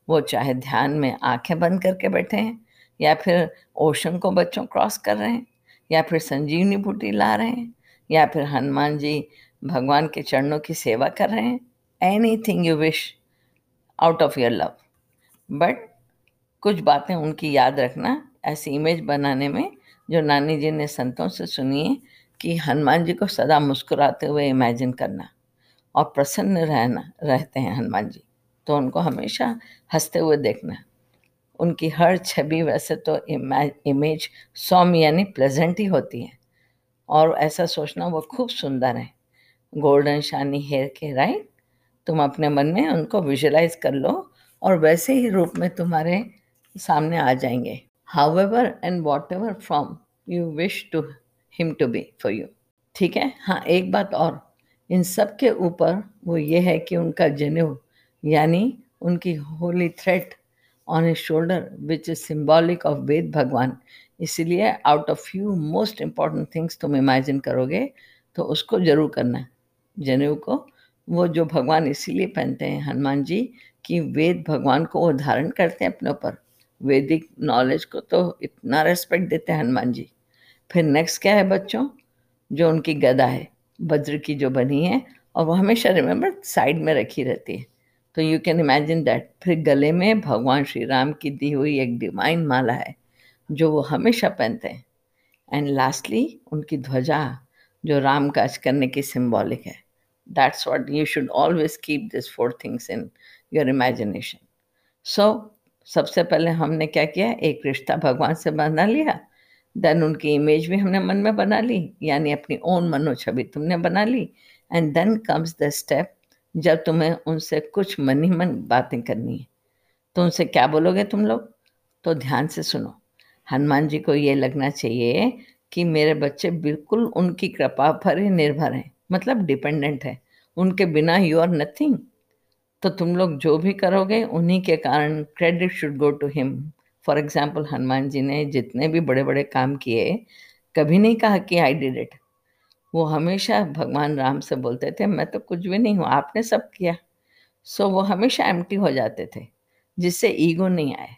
वो 0.08 0.20
चाहे 0.22 0.54
ध्यान 0.54 0.90
में 0.90 1.16
आँखें 1.22 1.58
बंद 1.60 1.82
करके 1.82 2.08
बैठे 2.08 2.36
हैं, 2.36 2.58
या 3.00 3.14
फिर 3.14 3.50
ओशन 3.78 4.18
को 4.18 4.30
बच्चों 4.30 4.64
क्रॉस 4.66 4.98
कर 4.98 5.16
रहे 5.16 5.30
हैं, 5.30 5.46
या 5.90 6.02
फिर 6.02 6.18
संजीवनी 6.18 6.76
बूटी 6.78 7.10
ला 7.10 7.34
रहे 7.34 7.48
हैं, 7.48 7.74
या 8.10 8.26
फिर 8.26 8.42
हनुमान 8.46 8.98
जी 8.98 9.28
भगवान 9.62 10.06
के 10.06 10.22
चरणों 10.22 10.58
की 10.58 10.74
सेवा 10.74 11.08
कर 11.08 11.30
रहे 11.30 11.44
हैं। 11.44 11.60
Anything 12.48 12.66
you 12.66 12.76
wish 12.76 13.02
out 13.98 14.22
of 14.22 14.40
your 14.40 14.50
love 14.50 14.72
but 15.48 15.88
कुछ 16.62 16.80
बातें 16.80 17.14
उनकी 17.14 17.52
याद 17.52 17.80
रखना, 17.80 18.22
ऐसी 18.44 18.70
इमेज 18.70 19.00
बनाने 19.00 19.48
में 19.48 19.70
जो 20.10 20.20
नानी 20.20 20.56
जी 20.60 20.70
ने 20.70 20.86
संतों 20.86 21.28
से 21.28 21.46
सुनी 21.46 21.86
है 21.88 21.96
कि 22.40 22.56
हनुमान 22.56 23.04
जी 23.04 23.12
को 23.12 23.26
सदा 23.26 23.60
मुस्कुराते 23.60 24.26
हुए 24.26 24.48
इमेजिन 24.48 24.92
करना 24.92 25.28
और 25.94 26.04
प्रसन्न 26.04 26.58
रहना, 26.58 27.12
रहते 27.22 27.60
हैं 27.60 27.76
हनुमान 27.76 28.08
जी। 28.08 28.22
तो 28.66 28.76
उनको 28.76 29.00
हमेशा 29.00 29.58
हँसते 29.94 30.18
हुए 30.18 30.36
देखना। 30.36 30.76
उनकी 31.60 31.88
हर 31.88 32.16
छवि 32.16 32.62
वैसे 32.62 32.96
तो 32.96 33.18
इमेज 33.86 34.28
सौम 34.54 34.94
यानी 34.94 35.24
प्लेजेंट 35.24 35.80
ही 35.80 35.84
होती 35.84 36.22
है। 36.22 36.38
और 37.08 37.34
ऐसा 37.38 37.66
सोचना 37.66 38.06
वो 38.06 38.20
खूब 38.20 38.48
सुंदर 38.48 38.96
है। 38.96 39.08
गोल्डन 39.72 40.20
शानी 40.20 40.60
हेयर 40.62 40.88
के 40.88 41.12
राइट 41.14 41.48
तुम 42.06 42.22
अपने 42.22 42.48
मन 42.48 42.66
में 42.66 42.88
उनको 42.88 43.22
विजुलाइज 43.22 43.74
कर 43.74 43.92
लो 43.92 44.30
और 44.62 44.78
वैसे 44.78 45.14
ही 45.14 45.28
रूप 45.28 45.52
में 45.58 45.70
तुम्हारे 45.70 46.24
सामने 46.76 47.18
आ 47.18 47.32
जाएँगे। 47.34 47.80
And 48.84 49.02
whatever 49.32 49.52
from 49.52 49.96
you 50.28 50.50
wish 50.52 50.84
to 50.92 51.00
him 51.54 51.72
to 51.80 51.86
be 51.86 52.06
for 52.22 52.32
you 52.32 52.46
ठीक 52.96 53.16
है? 53.16 53.32
हाँ 53.40 53.62
एक 53.68 53.90
बात 53.92 54.14
और। 54.14 54.40
इन 54.90 55.02
सब 55.02 55.36
के 55.36 55.50
ऊपर 55.50 56.02
वो 56.26 56.36
ये 56.36 56.60
है 56.60 56.78
कि 56.78 56.96
उनका 56.96 57.28
जनेऊ 57.28 57.76
यानी 58.22 58.62
उनकी 59.00 59.34
holy 59.34 59.88
thread 59.98 60.34
on 60.88 61.04
a 61.04 61.14
shoulder 61.14 61.68
which 61.80 62.08
is 62.08 62.18
symbolic 62.18 62.86
of 62.86 62.98
Veda 63.00 63.30
भगवान 63.34 63.76
इसीलिए 64.20 64.70
out 64.86 65.10
of 65.10 65.20
few 65.20 65.54
most 65.56 66.00
important 66.02 66.48
things 66.54 66.78
तुम 66.80 66.96
इमेजिन 66.96 67.38
करोगे 67.40 67.88
तो 68.36 68.42
उसको 68.44 68.80
ज़रूर 68.80 69.10
करना 69.14 69.46
जनेऊ 69.96 70.34
को। 70.34 70.66
वो 71.08 71.26
जो 71.28 71.44
भगवान 71.44 71.86
इसीलिए 71.86 72.26
पहनते 72.26 72.64
हैं, 72.64 72.80
हनुमान 72.82 73.22
जी, 73.24 73.42
कि 73.84 74.00
वेद 74.00 74.44
भगवान 74.48 74.84
को 74.84 75.00
वो 75.00 75.12
धारण 75.12 75.48
करते 75.50 75.84
हैं 75.84 75.92
अपने 75.92 76.10
ऊपर। 76.10 76.36
वैदिक 76.82 77.28
नॉलेज 77.40 77.84
को 77.84 78.00
तो 78.00 78.38
इतना 78.42 78.82
रेस्पेक्ट 78.82 79.28
देते 79.28 79.52
हैं 79.52 79.60
हनुमान 79.60 79.92
जी। 79.92 80.06
फिर 80.70 80.84
नेक्स्ट 80.84 81.22
क्या 81.22 81.34
है 81.34 81.48
बच्चों? 81.48 81.88
जो 82.50 82.68
उनकी 82.68 82.94
गदा 82.94 83.26
है 83.26 83.48
वज्र 83.80 84.16
की 84.18 84.34
जो 84.34 84.50
बनी 84.50 84.84
है, 84.84 85.02
और 85.36 85.44
वो 85.44 85.52
हमेशा 85.52 85.90
रिमेंबर 85.90 86.32
साइड 86.44 86.78
में 86.78 86.92
रखी 86.94 87.22
रहती 87.22 87.56
है। 87.56 87.66
तो 88.16 88.22
यू 88.22 88.38
कैन 88.38 88.60
इमेजिन 88.60 89.02
दैट 89.04 89.30
फिर 89.42 89.60
गले 89.62 89.92
में 89.92 90.20
भगवान 90.20 90.64
श्री 90.64 90.84
राम 90.84 91.12
की 91.12 91.30
दी 91.30 91.50
हुई 91.50 91.78
एक 91.80 91.98
डिवाइन 91.98 92.46
माला 92.46 92.72
है, 92.72 92.94
जो 93.50 93.70
वो 93.70 93.80
हमेशा 93.80 94.28
पहनते 94.28 94.68
हैं। 94.68 94.84
एंड 95.52 95.68
लास्टली 95.68 96.40
उनकी 96.52 96.76
ध्वजा, 96.78 97.38
जो 97.84 97.98
राम 97.98 98.28
काज 98.30 98.56
करने 98.56 98.86
की 98.86 99.02
सिम्बॉलिक 99.02 99.66
है। 99.66 99.74
That's 100.28 100.66
what 100.68 100.90
you 100.90 101.04
should 101.04 101.28
always 101.28 101.76
keep 101.76 102.08
this 102.12 102.30
four 102.30 102.58
things 102.64 102.90
in 102.90 103.10
your 103.52 103.68
imagination 103.68 104.46
so 105.06 105.26
सबसे 105.84 106.22
पहले 106.22 106.50
हमने 106.50 106.86
क्या 106.86 107.04
किया? 107.04 107.32
एक 107.32 107.60
रिश्ता 107.66 107.96
भगवान 107.96 108.34
से 108.34 108.50
बना 108.50 108.86
लिया। 108.86 109.20
देन 109.78 110.02
उनकी 110.02 110.28
इमेज 110.28 110.66
भी 110.66 110.76
हमने 110.76 111.00
मन 111.00 111.16
में 111.16 111.36
बना 111.36 111.60
ली, 111.60 111.92
यानी 112.02 112.32
अपनी 112.32 112.58
ओन 112.64 112.88
मनो 112.88 113.14
छवि 113.14 113.44
तुमने 113.44 113.76
बना 113.76 114.04
ली। 114.04 114.32
And 114.72 114.94
then 114.94 115.16
comes 115.16 115.56
the 115.62 115.68
step 115.68 116.14
जब 116.56 116.84
तुम्हें 116.84 117.16
उनसे 117.26 117.60
कुछ 117.60 118.00
मन 118.00 118.24
ही 118.24 118.30
मन 118.30 118.48
बातें 118.48 119.02
करनी 119.02 119.36
है। 119.38 119.46
तो 120.16 120.22
उनसे 120.22 120.44
क्या 120.44 120.66
बोलोगे 120.66 121.04
तुम 121.04 121.26
लोग? 121.26 121.52
तो 122.04 122.14
ध्यान 122.14 122.46
से 122.46 122.62
सुनो। 122.62 123.00
हनुमान 123.52 123.88
जी 123.88 123.98
को 123.98 124.14
ये 124.14 124.34
लगना 124.34 124.70
चाहिए 124.70 125.38
कि 125.72 125.84
मेरे 125.84 126.14
बच्चे 126.14 126.50
बिल्कुल 126.50 127.04
उनकी 127.04 127.48
कृपा 127.48 127.92
पर 127.92 128.18
ही 128.18 128.30
निर्भर 128.30 128.72
हैं। 128.72 128.90
मतलब 129.12 129.46
डिपेंडेंट 129.46 130.04
है। 130.04 130.20
उनके 130.56 130.86
बिना 130.86 131.16
यू 131.16 131.38
आर 131.38 131.48
नथिंग 131.48 131.98
तो 132.82 132.88
तुम 132.88 133.16
लोग 133.16 133.36
जो 133.38 133.56
भी 133.58 133.72
करोगे 133.72 134.22
उन्हीं 134.24 134.60
के 134.62 134.76
कारण 134.76 135.22
credit 135.36 135.72
should 135.72 135.96
go 135.96 136.10
to 136.10 136.26
him 136.26 136.72
for 137.06 137.18
example 137.18 137.66
Hanuman 137.72 138.08
ji 138.10 138.20
ने 138.22 138.44
जितने 138.44 138.88
भी 138.88 139.00
बड़े 139.00 139.24
बड़े 139.24 139.42
काम 139.42 139.76
किए 139.76 140.14
कभी 140.76 140.98
नहीं 140.98 141.16
कहा 141.16 141.38
कि 141.38 141.58
आई 141.58 141.74
डिड 141.74 141.96
इट 141.96 142.14
वो 142.94 143.04
हमेशा 143.04 143.60
भगवान 143.64 144.16
राम 144.18 144.40
से 144.40 144.56
बोलते 144.56 144.90
थे 145.00 145.06
मैं 145.06 145.26
तो 145.26 145.38
कुछ 145.38 145.66
भी 145.66 145.78
नहीं 145.78 145.96
हूँ 145.96 146.06
आपने 146.06 146.42
सब 146.42 146.70
किया. 146.70 146.96
सो 147.64 147.84
so, 147.84 147.90
वो 147.90 148.00
हमेशा 148.00 148.44
एम्प्टी 148.44 148.76
हो 148.76 148.90
जाते 148.90 149.28
थे 149.36 149.46
जिससे 149.98 150.28
ईगो 150.28 150.68
नहीं 150.68 150.94
आए. 150.96 151.16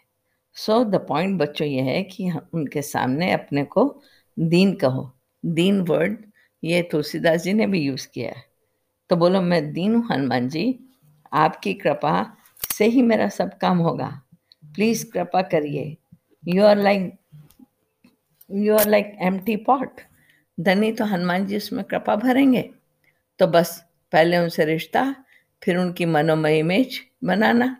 सो 0.57 0.83
द 0.83 0.95
पॉइंट 1.07 1.39
बच्चों 1.39 1.67
ये 1.67 1.81
है 1.81 2.03
कि 2.03 2.31
उनके 2.53 2.81
सामने 2.81 3.31
अपने 3.31 3.63
को 3.65 3.85
दीन 4.37 4.73
कहो. 4.75 5.11
दीन 5.45 5.81
वर्ड 5.81 6.17
ये 6.63 6.81
तुलसीदास 6.81 7.41
जी 7.43 7.53
ने 7.53 7.67
भी 7.67 7.81
यूज़ 7.81 8.07
किया 8.13 8.31
है. 8.31 8.43
तो 9.09 9.15
बोलो 9.15 9.41
मैं 9.41 9.71
दीन 9.73 9.95
हूँ 9.95 10.05
हनुमान 10.11 10.49
जी 10.49 10.65
आपकी 11.33 11.73
कृपा 11.73 12.37
से 12.71 12.85
ही 12.85 13.01
मेरा 13.01 13.27
सब 13.29 13.57
काम 13.57 13.77
होगा। 13.77 14.21
प्लीज़ 14.65 15.05
कृपा 15.11 15.41
करिए। 15.41 15.97
You 16.47 16.63
are 16.63 16.77
like 16.77 17.13
you 18.49 18.75
are 18.75 18.87
like 18.87 19.17
empty 19.39 19.55
pot 19.55 20.01
धनी 20.59 20.91
तो 20.91 21.05
हनुमान 21.05 21.45
जी 21.45 21.57
उसमें 21.57 21.83
कृपा 21.83 22.15
भरेंगे। 22.15 22.69
तो 23.39 23.47
बस, 23.47 23.83
पहले 24.11 24.37
उनसे 24.37 24.65
रिश्ता, 24.65 25.15
फिर 25.63 25.77
उनकी 25.77 26.05
मनोमय 26.05 26.59
इमेज 26.59 26.99
बनाना। 27.23 27.75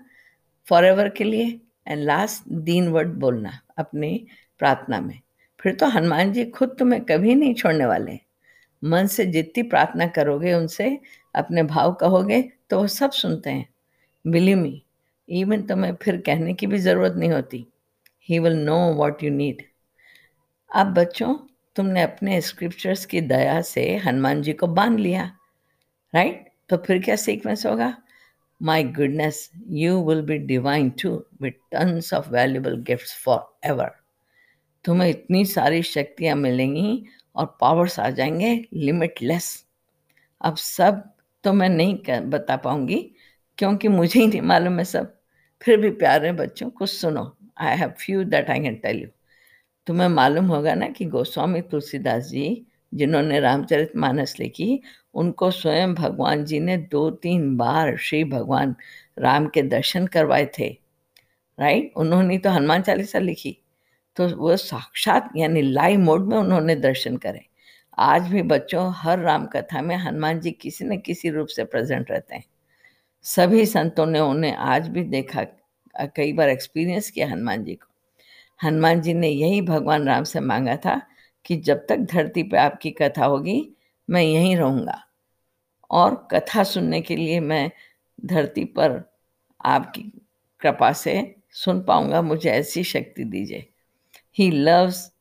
फॉर 0.68 0.86
एवर 0.86 1.10
के 1.10 1.24
लिए 1.24 1.60
एंड 1.88 2.04
लास्ट 2.04 2.50
दीन 2.50 2.88
वर्ड 2.88 3.10
बोलना, 3.10 3.60
अपनी 3.78 4.28
प्रार्थना 4.60 5.00
में। 5.02 5.20
फिर 5.60 5.76
तो 5.76 5.86
हनुमान 5.86 6.34
जी 6.34 6.46
खुद 6.46 6.76
तुम्हें 6.80 7.02
कभी 7.02 7.36
नहीं 7.36 7.54
छोड़ने 7.54 7.86
वाले। 7.86 8.20
मन 8.84 9.08
से 9.08 9.26
जितनी 9.26 9.64
प्रार्थना 9.64 10.08
करोगे 10.08 10.54
उनसे, 10.54 11.00
अपने 11.36 11.64
भाव 11.64 11.94
कहोगे 11.94 12.42
तो 12.74 12.80
वो 12.80 12.88
सब 12.88 13.12
सुनते 13.12 13.50
हैं। 13.50 13.66
बिलीव 14.26 14.58
मी 14.58 14.84
इवन 15.30 15.62
तुम्हें 15.62 15.94
फिर 15.96 16.18
कहने 16.18 16.54
की 16.54 16.68
भी 16.68 16.78
ज़रूरत 16.78 17.14
नहीं 17.14 17.32
होती। 17.32 17.66
He 18.30 18.40
will 18.40 18.54
know 18.54 18.78
what 18.94 19.24
you 19.24 19.30
need 19.32 19.62
अब 20.76 20.88
बच्चों, 20.94 21.36
तुमने 21.76 22.02
अपने 22.02 22.42
स्क्रिप्चर्स 22.42 23.06
की 23.06 23.22
दया 23.22 23.62
से 23.62 23.96
हनुमान 23.98 24.42
जी 24.42 24.54
को 24.54 24.68
बाँध 24.68 25.00
लिया। 25.00 25.38
राइट 26.16 26.50
तो 26.70 26.78
फिर 26.78 27.02
क्या 27.02 27.16
सीक्वेंस 27.16 27.66
होगा? 27.66 27.98
My 28.62 28.84
goodness 28.84 29.50
you 29.68 30.04
will 30.10 30.22
be 30.22 30.38
divine 30.38 30.90
too 30.90 31.26
with 31.42 31.52
tons 31.52 32.14
of 32.14 32.30
valuable 32.30 32.82
gifts 32.82 33.16
forever 33.70 33.92
तुम्हें 34.86 35.10
इतनी 35.10 35.46
सारी 35.46 35.84
शक्तियाँ 35.84 36.36
मिलेंगी 36.36 37.06
और 37.36 37.58
पावर्स 37.62 38.00
आ 38.00 38.10
जाएँगे 38.10 38.66
लिमिटलेस 38.74 39.66
अब 40.42 40.56
सब 40.56 41.13
तो 41.44 41.54
मैं 41.54 41.70
नहीं 41.70 41.98
कर, 41.98 42.22
बता 42.22 42.56
पाऊँगी, 42.58 43.00
क्योंकि 43.58 43.88
मुझे 43.88 44.20
ही 44.20 44.28
नहीं 44.28 44.42
मालूम 44.42 44.80
है 44.80 44.86
सब। 44.86 45.14
फिर 45.62 45.78
भी 45.78 45.90
प्यारे 45.90 46.32
बच्चों 46.32 46.70
कुछ 46.70 46.90
सुनो 46.90 47.36
I 47.58 47.78
have 47.78 47.94
few 48.00 48.24
that 48.24 48.50
I 48.50 48.60
can 48.60 48.76
tell 48.76 49.02
you 49.02 49.08
तुम्हें 49.88 50.08
मालूम 50.08 50.46
होगा 50.46 50.74
ना 50.76 50.88
कि 50.88 51.06
गोस्वामी 51.06 51.62
तुलसीदास 51.62 52.24
जी, 52.24 52.66
जिन्होंने 52.94 53.40
रामचरित 53.40 53.96
मानस 53.96 54.36
लिखी, 54.40 54.82
उनको 55.14 55.50
स्वयं 55.52 55.94
भगवान 55.96 56.44
जी 56.46 56.60
ने 56.60 56.78
दो 56.78 57.10
तीन 57.12 57.56
बार 57.58 57.98
श्री 57.98 58.24
भगवान 58.24 58.76
राम 59.20 59.48
के 59.48 59.62
दर्शन 59.62 60.08
करवाए 60.08 60.46
थे। 60.60 60.68
राइट 61.60 61.94
उन्होंने 61.98 62.38
तो 62.38 62.50
हनुमान 62.50 62.82
चालीसा 62.82 63.20
लिखी। 63.20 63.58
तो 64.18 64.28
वो 64.28 64.56
साक्षात 64.58 65.30
यानी 65.38 65.62
लाइव 65.62 66.00
मोड 66.00 66.28
में 66.28 66.38
उन्होंने 66.38 66.76
दर्शन 66.76 67.18
करे। 67.18 67.46
आज 67.98 68.28
भी 68.28 68.42
बच्चों, 68.42 68.94
हर 68.96 69.20
राम 69.20 69.46
कथा 69.46 69.82
में 69.82 69.96
हनुमान 69.96 70.40
जी 70.40 70.52
किसी 70.52 70.86
न 70.86 70.98
किसी 70.98 71.30
रूप 71.30 71.48
से 71.48 71.64
प्रेजेंट 71.64 72.12
रहते 72.12 72.36
हैं। 72.36 72.44
सभी 73.22 73.66
संतों 73.66 74.06
ने 74.06 74.20
उन्हें 74.20 74.54
आज 74.54 74.88
भी 74.88 75.04
देखा 75.04 75.44
कई 76.16 76.34
बार 76.34 76.50
एक्सपीरियंस 76.50 77.10
किया 77.12 77.28
हनुमान 77.28 77.64
जी 77.64 77.76
को। 77.76 77.92
हनुमान 78.64 79.02
जी 79.02 79.14
ने 79.14 79.30
यही 79.30 79.62
भगवान 79.62 80.08
राम 80.08 80.24
से 80.24 80.40
मांगा 80.40 80.76
था 80.76 81.02
कि 81.46 81.58
जब 81.58 81.86
तक 81.90 81.98
धरती 81.98 82.44
पर 82.44 82.58
आपकी 82.58 82.92
कथा 82.92 83.26
होगी, 83.26 83.76
मैं 84.10 84.22
यहीं 84.22 84.56
रहूँगा। 84.58 85.00
और 85.92 86.28
कथा 86.32 86.64
सुनने 86.64 87.02
के 87.02 87.16
लिए 87.16 87.40
मैं 87.40 87.72
धरती 88.26 88.64
पर 88.66 89.14
आपकी 89.66 90.02
कृपा 90.62 90.92
से 90.94 91.36
सुन 91.52 91.84
पाऊँगा, 91.84 92.22
मुझे 92.22 92.50
ऐसी 92.50 92.84
शक्ति 92.84 93.24
दीजिए। 93.24 93.70
ही 94.38 94.52
लव्स 94.52 95.12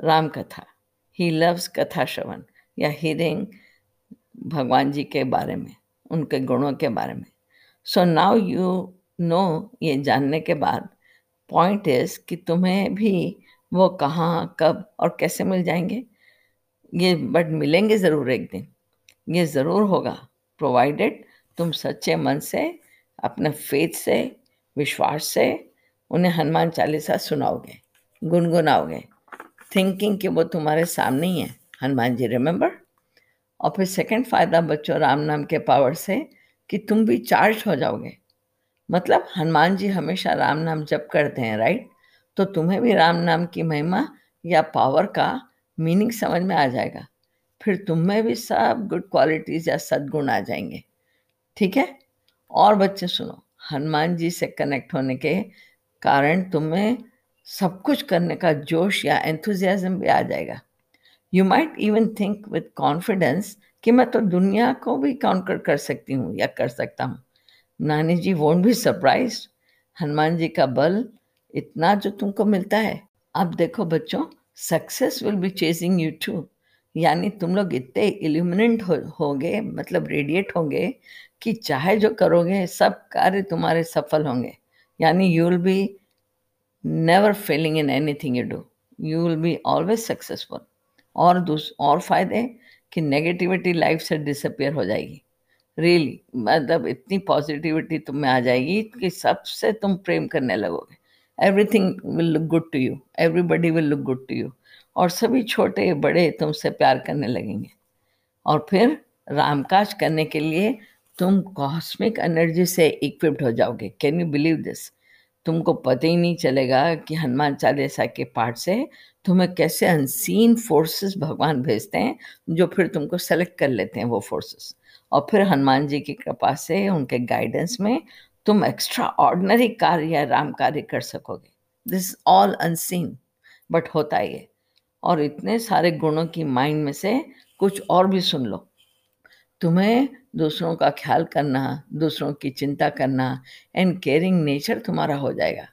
राम 0.00 0.28
कथा 0.28 0.66
ही 1.18 1.30
लव्स 1.30 1.68
कथा 1.68 2.04
श्रवण 2.04 2.42
या 2.78 2.88
हियरिंग 2.88 3.46
भगवान 4.46 4.92
जी 4.92 5.04
के 5.04 5.24
बारे 5.24 5.56
में, 5.56 5.74
उनके 6.10 6.40
गुणों 6.40 6.72
के 6.72 6.88
बारे 6.88 7.14
में। 7.14 7.24
सो 7.84 8.04
नाउ 8.04 8.36
यू 8.36 8.94
नो 9.20 9.70
ये 9.82 9.96
जानने 9.96 10.40
के 10.40 10.54
बाद 10.54 10.88
पॉइंट 11.50 11.88
इज़ 11.88 12.18
कि 12.28 12.36
तुम्हें 12.36 12.94
भी 12.94 13.36
वो 13.72 13.88
कहाँ, 13.88 14.56
कब 14.60 14.94
और 15.00 15.16
कैसे 15.20 15.44
मिल 15.44 15.62
जाएँगे? 15.62 16.04
ये 16.94 17.14
बट 17.14 17.46
मिलेंगे 17.46 17.98
ज़रूर 17.98 18.30
एक 18.30 18.48
दिन। 18.52 18.66
ये 19.28 19.46
ज़रूर 19.46 19.82
होगा। 19.82 20.28
प्रोवाइडेड 20.58 21.24
तुम 21.58 21.70
सच्चे 21.70 22.16
मन 22.16 22.38
से, 22.38 22.80
अपने 23.24 23.50
फेथ 23.50 23.88
से, 23.88 24.36
विश्वास 24.76 25.24
से, 25.24 25.72
उन्हें 26.10 26.32
हनुमान 26.32 26.70
चालीसा 26.70 27.16
सुनाओगे, 27.16 27.78
गुनगुनाओगे। 28.24 29.04
थिंकिंग 29.72 30.18
कि 30.18 30.28
वो 30.28 30.42
तुम्हारे 30.44 30.84
सामने 30.84 31.26
ही 31.26 31.40
है। 31.40 31.54
हनुमान 31.82 32.16
जी 32.16 32.26
रिमेंबर 32.26 32.70
और 33.60 33.72
फिर 33.76 33.86
सेकंड 33.86 34.26
फ़ायदा 34.26 34.60
बच्चों 34.60 34.98
राम 34.98 35.20
नाम 35.20 35.44
के 35.44 35.58
पावर 35.60 35.94
से 35.94 36.18
कि 36.70 36.78
तुम 36.78 37.04
भी 37.06 37.18
चार्ज 37.18 37.64
हो 37.66 37.76
जाओगे। 37.76 38.16
मतलब 38.88 39.26
हनुमान 39.36 39.76
जी 39.76 39.88
हमेशा 39.88 40.32
राम 40.32 40.58
नाम 40.58 40.84
जप 40.84 41.08
करते 41.12 41.42
हैं 41.42 41.56
राइट 41.58 41.88
तो 42.36 42.44
तुम्हें 42.44 42.80
भी 42.82 42.92
राम 42.94 43.16
नाम 43.16 43.46
की 43.46 43.62
महिमा 43.62 44.06
या 44.44 44.62
पावर 44.74 45.06
का 45.06 45.28
मीनिंग 45.78 46.12
समझ 46.12 46.42
में 46.42 46.56
आ 46.56 46.66
जाएगा। 46.68 47.06
फिर 47.60 47.84
तुम 47.88 47.98
में 47.98 48.22
भी 48.24 48.34
सब 48.34 48.86
गुड 48.88 49.10
क्वालिटीज़ 49.10 49.70
या 49.70 49.76
सद्गुण 49.76 50.30
आ 50.30 50.40
जाएँगे। 50.40 50.82
ठीक 51.56 51.76
है? 51.76 51.88
और 52.50 52.74
बच्चे 52.74 53.06
सुनो, 53.06 53.42
हनुमान 53.72 54.16
जी 54.16 54.30
से 54.30 54.46
कनेक्ट 54.48 54.94
होने 54.94 55.16
के 55.16 55.34
कारण 56.02 56.42
तुम्हें 56.50 56.98
सब 57.48 57.80
कुछ 57.82 58.02
करने 58.02 58.36
का 58.36 58.52
जोश 58.52 59.04
या 59.04 59.18
एंथुजियाज्म 59.18 59.98
भी 59.98 60.08
आ 60.08 60.20
जाएगा। 60.22 60.60
You 61.32 61.44
might 61.44 61.74
even 61.78 62.08
think 62.20 62.48
with 62.48 62.62
confidence 62.76 63.56
कि 63.84 63.90
मैं 63.90 64.10
तो 64.10 64.20
दुनिया 64.20 64.72
को 64.72 64.96
भी 64.96 65.12
काउंटर 65.14 65.58
कर 65.58 65.76
सकती 65.76 66.12
हूँ 66.12 66.34
या 66.36 66.46
कर 66.48 66.68
सकता 66.68 67.04
हूँ। 67.04 67.18
नानी 67.80 68.16
जी 68.16 68.32
वोंट 68.32 68.64
भी 68.64 68.74
सरप्राइज़ 68.74 69.40
हनुमान 69.96 70.36
जी 70.36 70.48
का 70.48 70.66
बल 70.66 71.04
इतना 71.54 71.94
जो 71.94 72.10
तुमको 72.10 72.44
मिलता 72.44 72.78
है। 72.78 73.00
अब 73.34 73.54
देखो 73.54 73.84
बच्चों 73.84 74.24
success 74.60 75.22
will 75.22 75.34
be 75.34 75.50
chasing 75.50 76.00
you 76.00 76.10
too 76.26 76.46
यानी 76.94 77.30
तुम 77.30 77.56
लोग 77.56 77.74
इतने 77.74 78.06
इल्यूमिनेंट 78.06 78.82
हो, 78.82 78.96
होंगे 79.20 79.60
मतलब 79.60 80.06
रेडिएट 80.08 80.52
होंगे 80.56 80.88
कि 81.42 81.52
चाहे 81.52 81.96
जो 81.96 82.10
करोगे, 82.10 82.66
सब 82.66 82.92
कार्य 83.12 83.42
तुम्हारे 83.42 83.82
सफल 83.84 84.26
होंगे। 84.26 84.56
यानी 85.00 85.26
you 85.28 85.48
will 85.48 85.58
be 85.58 85.96
never 86.86 87.32
failing 87.32 87.78
in 87.78 87.90
anything 88.14 88.36
you 88.36 88.42
do 88.42 88.64
you 89.00 89.26
will 89.26 89.36
be 89.36 89.58
always 89.66 89.98
successful 89.98 90.60
और 91.16 91.40
दूस 91.40 91.74
और 91.80 92.00
फ़ायदे 92.00 92.42
कि 92.92 93.00
नेगेटिविटी 93.00 93.72
लाइफ 93.72 94.00
से 94.00 94.18
डिसअपियर 94.18 94.72
हो 94.72 94.84
जाएगी। 94.84 95.22
रियली 95.78 96.04
really, 96.04 96.48
मतलब 96.48 96.86
इतनी 96.86 97.18
पॉजिटिविटी 97.18 97.98
तुम 97.98 98.16
में 98.16 98.28
आ 98.28 98.40
जाएगी 98.40 98.82
कि 98.82 99.10
सबसे 99.10 99.72
तुम 99.72 99.96
प्रेम 99.96 100.26
करने 100.26 100.56
लगोगे। 100.56 100.96
Everything 101.46 101.94
will 102.06 102.26
look 102.26 102.42
good 102.42 102.70
to 102.72 102.78
you 102.78 102.98
everybody 103.18 103.70
will 103.70 103.84
look 103.84 104.00
good 104.00 104.26
to 104.28 104.34
you 104.34 104.52
और 104.96 105.10
सभी 105.10 105.42
छोटे 105.42 105.94
बड़े 105.94 106.30
तुमसे 106.30 106.70
प्यार 106.70 106.98
करने 106.98 107.26
लगेंगे। 107.26 107.70
और 108.46 108.66
फिर 108.70 108.98
रामकाज 109.30 109.92
करने 109.92 110.24
के 110.24 110.40
लिए 110.40 110.78
तुम 111.18 111.40
कॉस्मिक 111.40 112.18
एनर्जी 112.18 112.66
से 112.66 112.88
इक्विप्ड 112.88 113.42
हो 113.42 113.52
जाओगे। 113.52 113.92
कैन 114.00 114.20
यू 114.20 114.26
बिलीव 114.26 114.56
दिस 114.56 114.92
तुमको 115.46 115.74
पता 115.74 116.06
ही 116.06 116.16
नहीं 116.16 116.36
चलेगा 116.36 116.94
कि 116.94 117.14
हनुमान 117.14 117.54
चालीसा 117.54 118.06
के 118.06 118.24
पाठ 118.24 118.56
से 118.56 118.88
तुम्हें 119.24 119.54
कैसे 119.54 119.86
अनसीन 119.86 120.54
फोर्सेस 120.54 121.14
भगवान 121.18 121.62
भेजते 121.62 121.98
हैं, 121.98 122.18
जो 122.50 122.66
फिर 122.66 122.86
तुमको 122.86 123.18
सेलेक्ट 123.18 123.58
कर 123.58 123.68
लेते 123.68 124.00
हैं 124.00 124.06
वो 124.06 124.20
फोर्सेस 124.20 124.76
और 125.12 125.26
फिर 125.30 125.42
हनुमान 125.42 125.86
जी 125.86 126.00
की 126.00 126.12
कृपा 126.12 126.54
से 126.54 126.88
उनके 126.88 127.18
गाइडेंस 127.18 127.76
में 127.80 128.02
तुम 128.46 128.64
एक्स्ट्रा 128.64 129.06
ऑर्डनरी 129.06 129.68
कार्य 129.68 130.06
या 130.06 130.24
राम 130.24 130.52
कार्य 130.52 130.82
कर 130.82 131.00
सकोगे। 131.00 131.50
दिस 131.88 132.14
ऑल 132.26 132.52
अनसीन 132.52 133.18
बट 133.72 133.88
होता 133.88 134.18
ही 134.18 134.32
है। 134.34 134.48
और 135.02 135.20
इतने 135.20 135.58
सारे 135.58 135.90
गुणों 135.90 136.26
की 136.26 136.44
माइंड 136.44 136.84
में 136.84 136.92
से 136.92 137.24
कुछ 137.58 137.82
और 137.90 138.06
भी 138.06 138.20
सुन 138.20 138.46
लो। 138.46 138.68
तुम्हें 139.60 140.08
दूसरों 140.36 140.74
का 140.76 140.90
ख्याल 140.90 141.24
करना, 141.24 141.82
दूसरों 141.92 142.32
की 142.32 142.50
चिंता 142.50 142.88
करना 142.88 143.42
एंड 143.76 143.98
केयरिंग 144.00 144.42
नेचर 144.44 144.78
तुम्हारा 144.78 145.16
हो 145.16 145.32
जाएगा। 145.32 145.66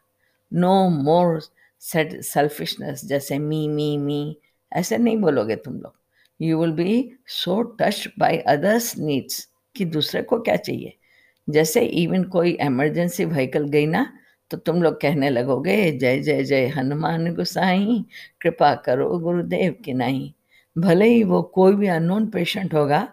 नो 0.52 0.90
मोर 0.90 1.40
सेट 1.82 2.22
सेल्फिशनेस 2.22 3.06
जैसे 3.06 3.40
मी 3.40 3.68
मी 3.68 3.98
मी 3.98 4.38
ऐसे 4.72 4.98
नहीं 4.98 5.18
बोलोगे 5.18 5.56
तुम 5.56 5.74
लोग। 5.74 5.94
You 6.40 6.60
will 6.60 6.72
be 6.72 7.12
so 7.28 7.62
touch 7.80 8.08
by 8.20 8.38
others 8.38 8.98
needs 8.98 9.48
कि 9.76 9.86
दूसरे 9.86 10.22
को 10.22 10.40
क्या 10.40 10.56
चाहिए? 10.56 10.98
जैसे 11.48 11.82
इवन 11.82 12.24
कोई 12.24 12.52
इमरजेंसी 12.62 13.26
व्हीकल 13.26 13.68
गई 13.68 13.86
ना 13.86 14.06
तो 14.52 14.58
तुम 14.58 14.82
लोग 14.84 15.00
कहने 15.02 15.30
लगोगे, 15.30 15.92
जय 15.92 16.20
जय 16.20 16.44
जय, 16.44 16.68
हनुमान 16.68 17.34
गुसाई, 17.36 18.04
कृपा 18.42 18.74
करो 18.76 19.18
गुरुदेव 19.20 19.76
की 19.86 19.94
नहीं 19.94 20.32
भले 20.76 21.06
ही 21.06 21.24
वो 21.24 21.42
कोई 21.56 21.76
भी 21.76 21.88
अननोन 21.88 22.28
पेशेंट 22.28 22.74
होगा 22.74 23.08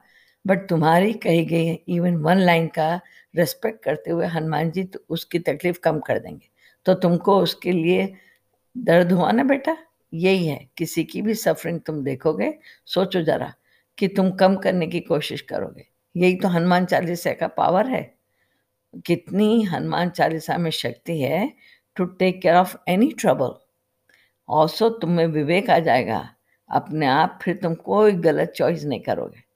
बट 0.47 0.69
तुम्हारी 0.69 1.13
कही 1.13 1.45
गई 1.45 1.73
इवन 1.89 2.17
वन 2.17 2.39
लाइन 2.39 2.67
का 2.69 3.01
रेस्पेक्ट 3.37 3.83
करते 3.85 4.11
हुए 4.11 4.27
हनुमान 4.27 4.71
जी 4.71 4.85
तो 4.85 5.01
उसकी 5.09 5.39
तकलीफ़ 5.39 5.81
कम 5.81 6.01
कर 6.01 6.19
देंगे। 6.19 6.49
तो 6.87 6.95
तुमको 6.95 7.39
उसके 7.43 7.73
लिए 7.73 8.13
दर्द 8.77 9.13
हुआ 9.13 9.33
ना 9.33 9.45
बेटा? 9.45 9.77
यही 10.15 10.47
है, 10.47 10.69
किसी 10.77 11.05
की 11.05 11.23
भी 11.23 11.35
सफरिंग 11.35 11.81
तुम 11.81 12.03
देखोगे, 12.05 12.53
सोचो 12.87 13.23
जरा 13.23 13.53
कि 13.99 14.09
तुम 14.09 14.31
कम 14.31 14.57
करने 14.57 14.87
की 14.87 15.01
कोशिश 15.01 15.41
करोगे। 15.41 15.87
यही 16.17 16.37
तो 16.37 16.49
हनुमान 16.49 16.85
चालीसा 16.85 17.33
का 17.33 17.49
पावर 17.49 17.87
है। 17.87 18.03
कितनी 19.07 19.63
हनुमान 19.63 20.11
चालीसा 20.11 20.59
में 20.59 20.71
शक्ति 20.71 21.21
है 21.21 21.53
to 21.97 22.05
take 22.05 22.41
care 22.43 22.55
of 22.55 22.77
any 22.89 23.11
trouble 23.19 23.55
also 24.49 24.89
तुम्हें 24.91 25.27
विवेक 25.27 25.71
आ 25.71 25.79
जाएगा। 25.79 26.29
अपने 26.71 27.07
आप 27.07 27.39
फिर 27.43 27.57
तुम 27.57 27.75
कोई 27.75 28.13
गलत 28.13 28.53
चॉइस 28.57 28.85
नहीं 28.85 29.01
करोगे। 29.01 29.50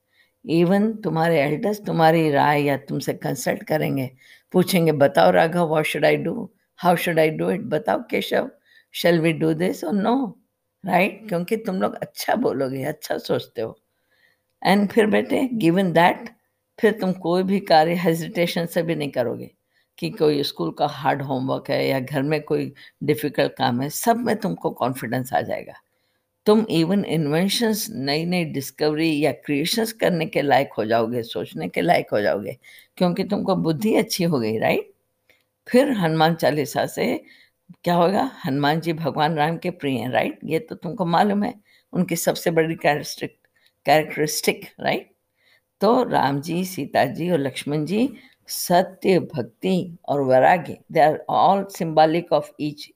इवन 0.44 0.92
तुम्हारे 1.04 1.40
एल्डर्स 1.40 1.80
तुम्हारी 1.86 2.30
राय 2.30 2.62
या 2.62 2.76
तुमसे 2.78 3.12
कंसल्ट 3.14 3.62
करेंगे, 3.64 4.10
पूछेंगे, 4.54 4.92
बताओ 4.94 5.30
Raghav 5.32 5.68
what 5.68 5.84
should 5.86 6.04
I 6.04 6.16
do 6.18 6.50
how 6.78 6.96
should 6.96 7.18
I 7.18 7.30
do 7.32 7.50
it 7.50 7.60
बताओ 7.68 8.02
Keshav 8.10 8.50
shall 8.94 9.20
we 9.20 9.32
do 9.34 9.52
this 9.54 9.84
और 9.84 9.92
नो 9.94 10.14
राइट 10.84 11.28
क्योंकि 11.28 11.56
तुम 11.58 11.80
लोग 11.82 11.94
अच्छा 11.96 12.34
बोलोगे 12.36 12.82
अच्छा 12.84 13.18
सोचते 13.18 13.62
हो। 13.62 13.76
एंड 14.62 14.88
फिर 14.90 15.06
बेटे 15.08 15.42
गिवन 15.54 15.92
दैट 15.92 16.28
फिर 16.78 16.92
तुम 17.00 17.12
कोई 17.22 17.42
भी 17.44 17.60
कार्य 17.62 17.94
हेजिटेशन 17.96 18.66
से 18.66 18.82
भी 18.82 18.94
नहीं 18.96 19.10
करोगे 19.10 19.50
कि 19.98 20.10
कोई 20.12 20.42
स्कूल 20.44 20.70
का 20.78 20.86
हार्ड 20.88 21.22
होमवर्क 21.22 21.70
है 21.70 21.86
या 21.88 22.00
घर 22.00 22.22
में 22.24 22.40
कोई 22.44 22.72
डिफ़िकल्ट 23.04 23.52
काम 23.58 23.80
है, 23.82 23.88
सब 23.90 24.16
में 24.18 24.36
तुमको 24.36 24.70
कॉन्फिडेंस 24.72 25.32
आ 25.34 25.40
जाएगा। 25.42 25.74
तुम 26.46 26.64
इवन 26.70 27.04
इन्वेंशंस 27.06 27.86
नई 27.90 28.24
नई 28.24 28.44
डिस्कवरी 28.44 29.18
या 29.20 29.32
क्रिएशंस 29.34 29.92
करने 29.92 30.26
के 30.26 30.42
लायक 30.42 30.72
हो 30.78 30.84
जाओगे, 30.84 31.22
सोचने 31.22 31.68
के 31.68 31.80
लायक 31.80 32.10
हो 32.12 32.20
जाओगे, 32.20 32.56
क्योंकि 32.98 33.24
तुमको 33.24 33.56
बुद्धि 33.56 33.94
अच्छी 33.96 34.24
हो 34.24 34.38
गई 34.38 34.58
राइट 34.58 34.92
फिर 35.68 35.90
हनुमान 35.92 36.34
चालीसा 36.34 36.86
से 36.86 37.06
क्या 37.84 37.94
होगा? 37.94 38.30
हनुमान 38.44 38.80
जी 38.80 38.92
भगवान 38.92 39.36
राम 39.36 39.56
के 39.58 39.70
प्रिय 39.72 39.98
हैं 39.98 40.10
राइट 40.10 40.38
ये 40.44 40.58
तो 40.58 40.74
तुमको 40.74 41.04
मालूम 41.06 41.42
है, 41.44 41.54
उनकी 41.92 42.16
सबसे 42.16 42.50
बड़ी 42.50 42.74
कैरेक्टरिस्टिक 42.74 43.36
कैरेक्टरिस्टिक 43.86 44.64
राइट 44.80 45.10
तो 45.80 46.02
राम 46.02 46.40
जी, 46.40 46.64
सीता 46.64 47.04
जी 47.06 47.30
और 47.30 47.38
लक्ष्मण 47.38 47.84
जी 47.86 48.08
सत्य, 48.48 49.18
भक्ति 49.20 49.96
और 50.08 50.22
वैराग्य 50.22 50.78
they 50.92 51.00
are 51.00 51.18
all 51.30 51.64
symbolic 51.70 52.32
of 52.32 52.50
each 52.60 52.88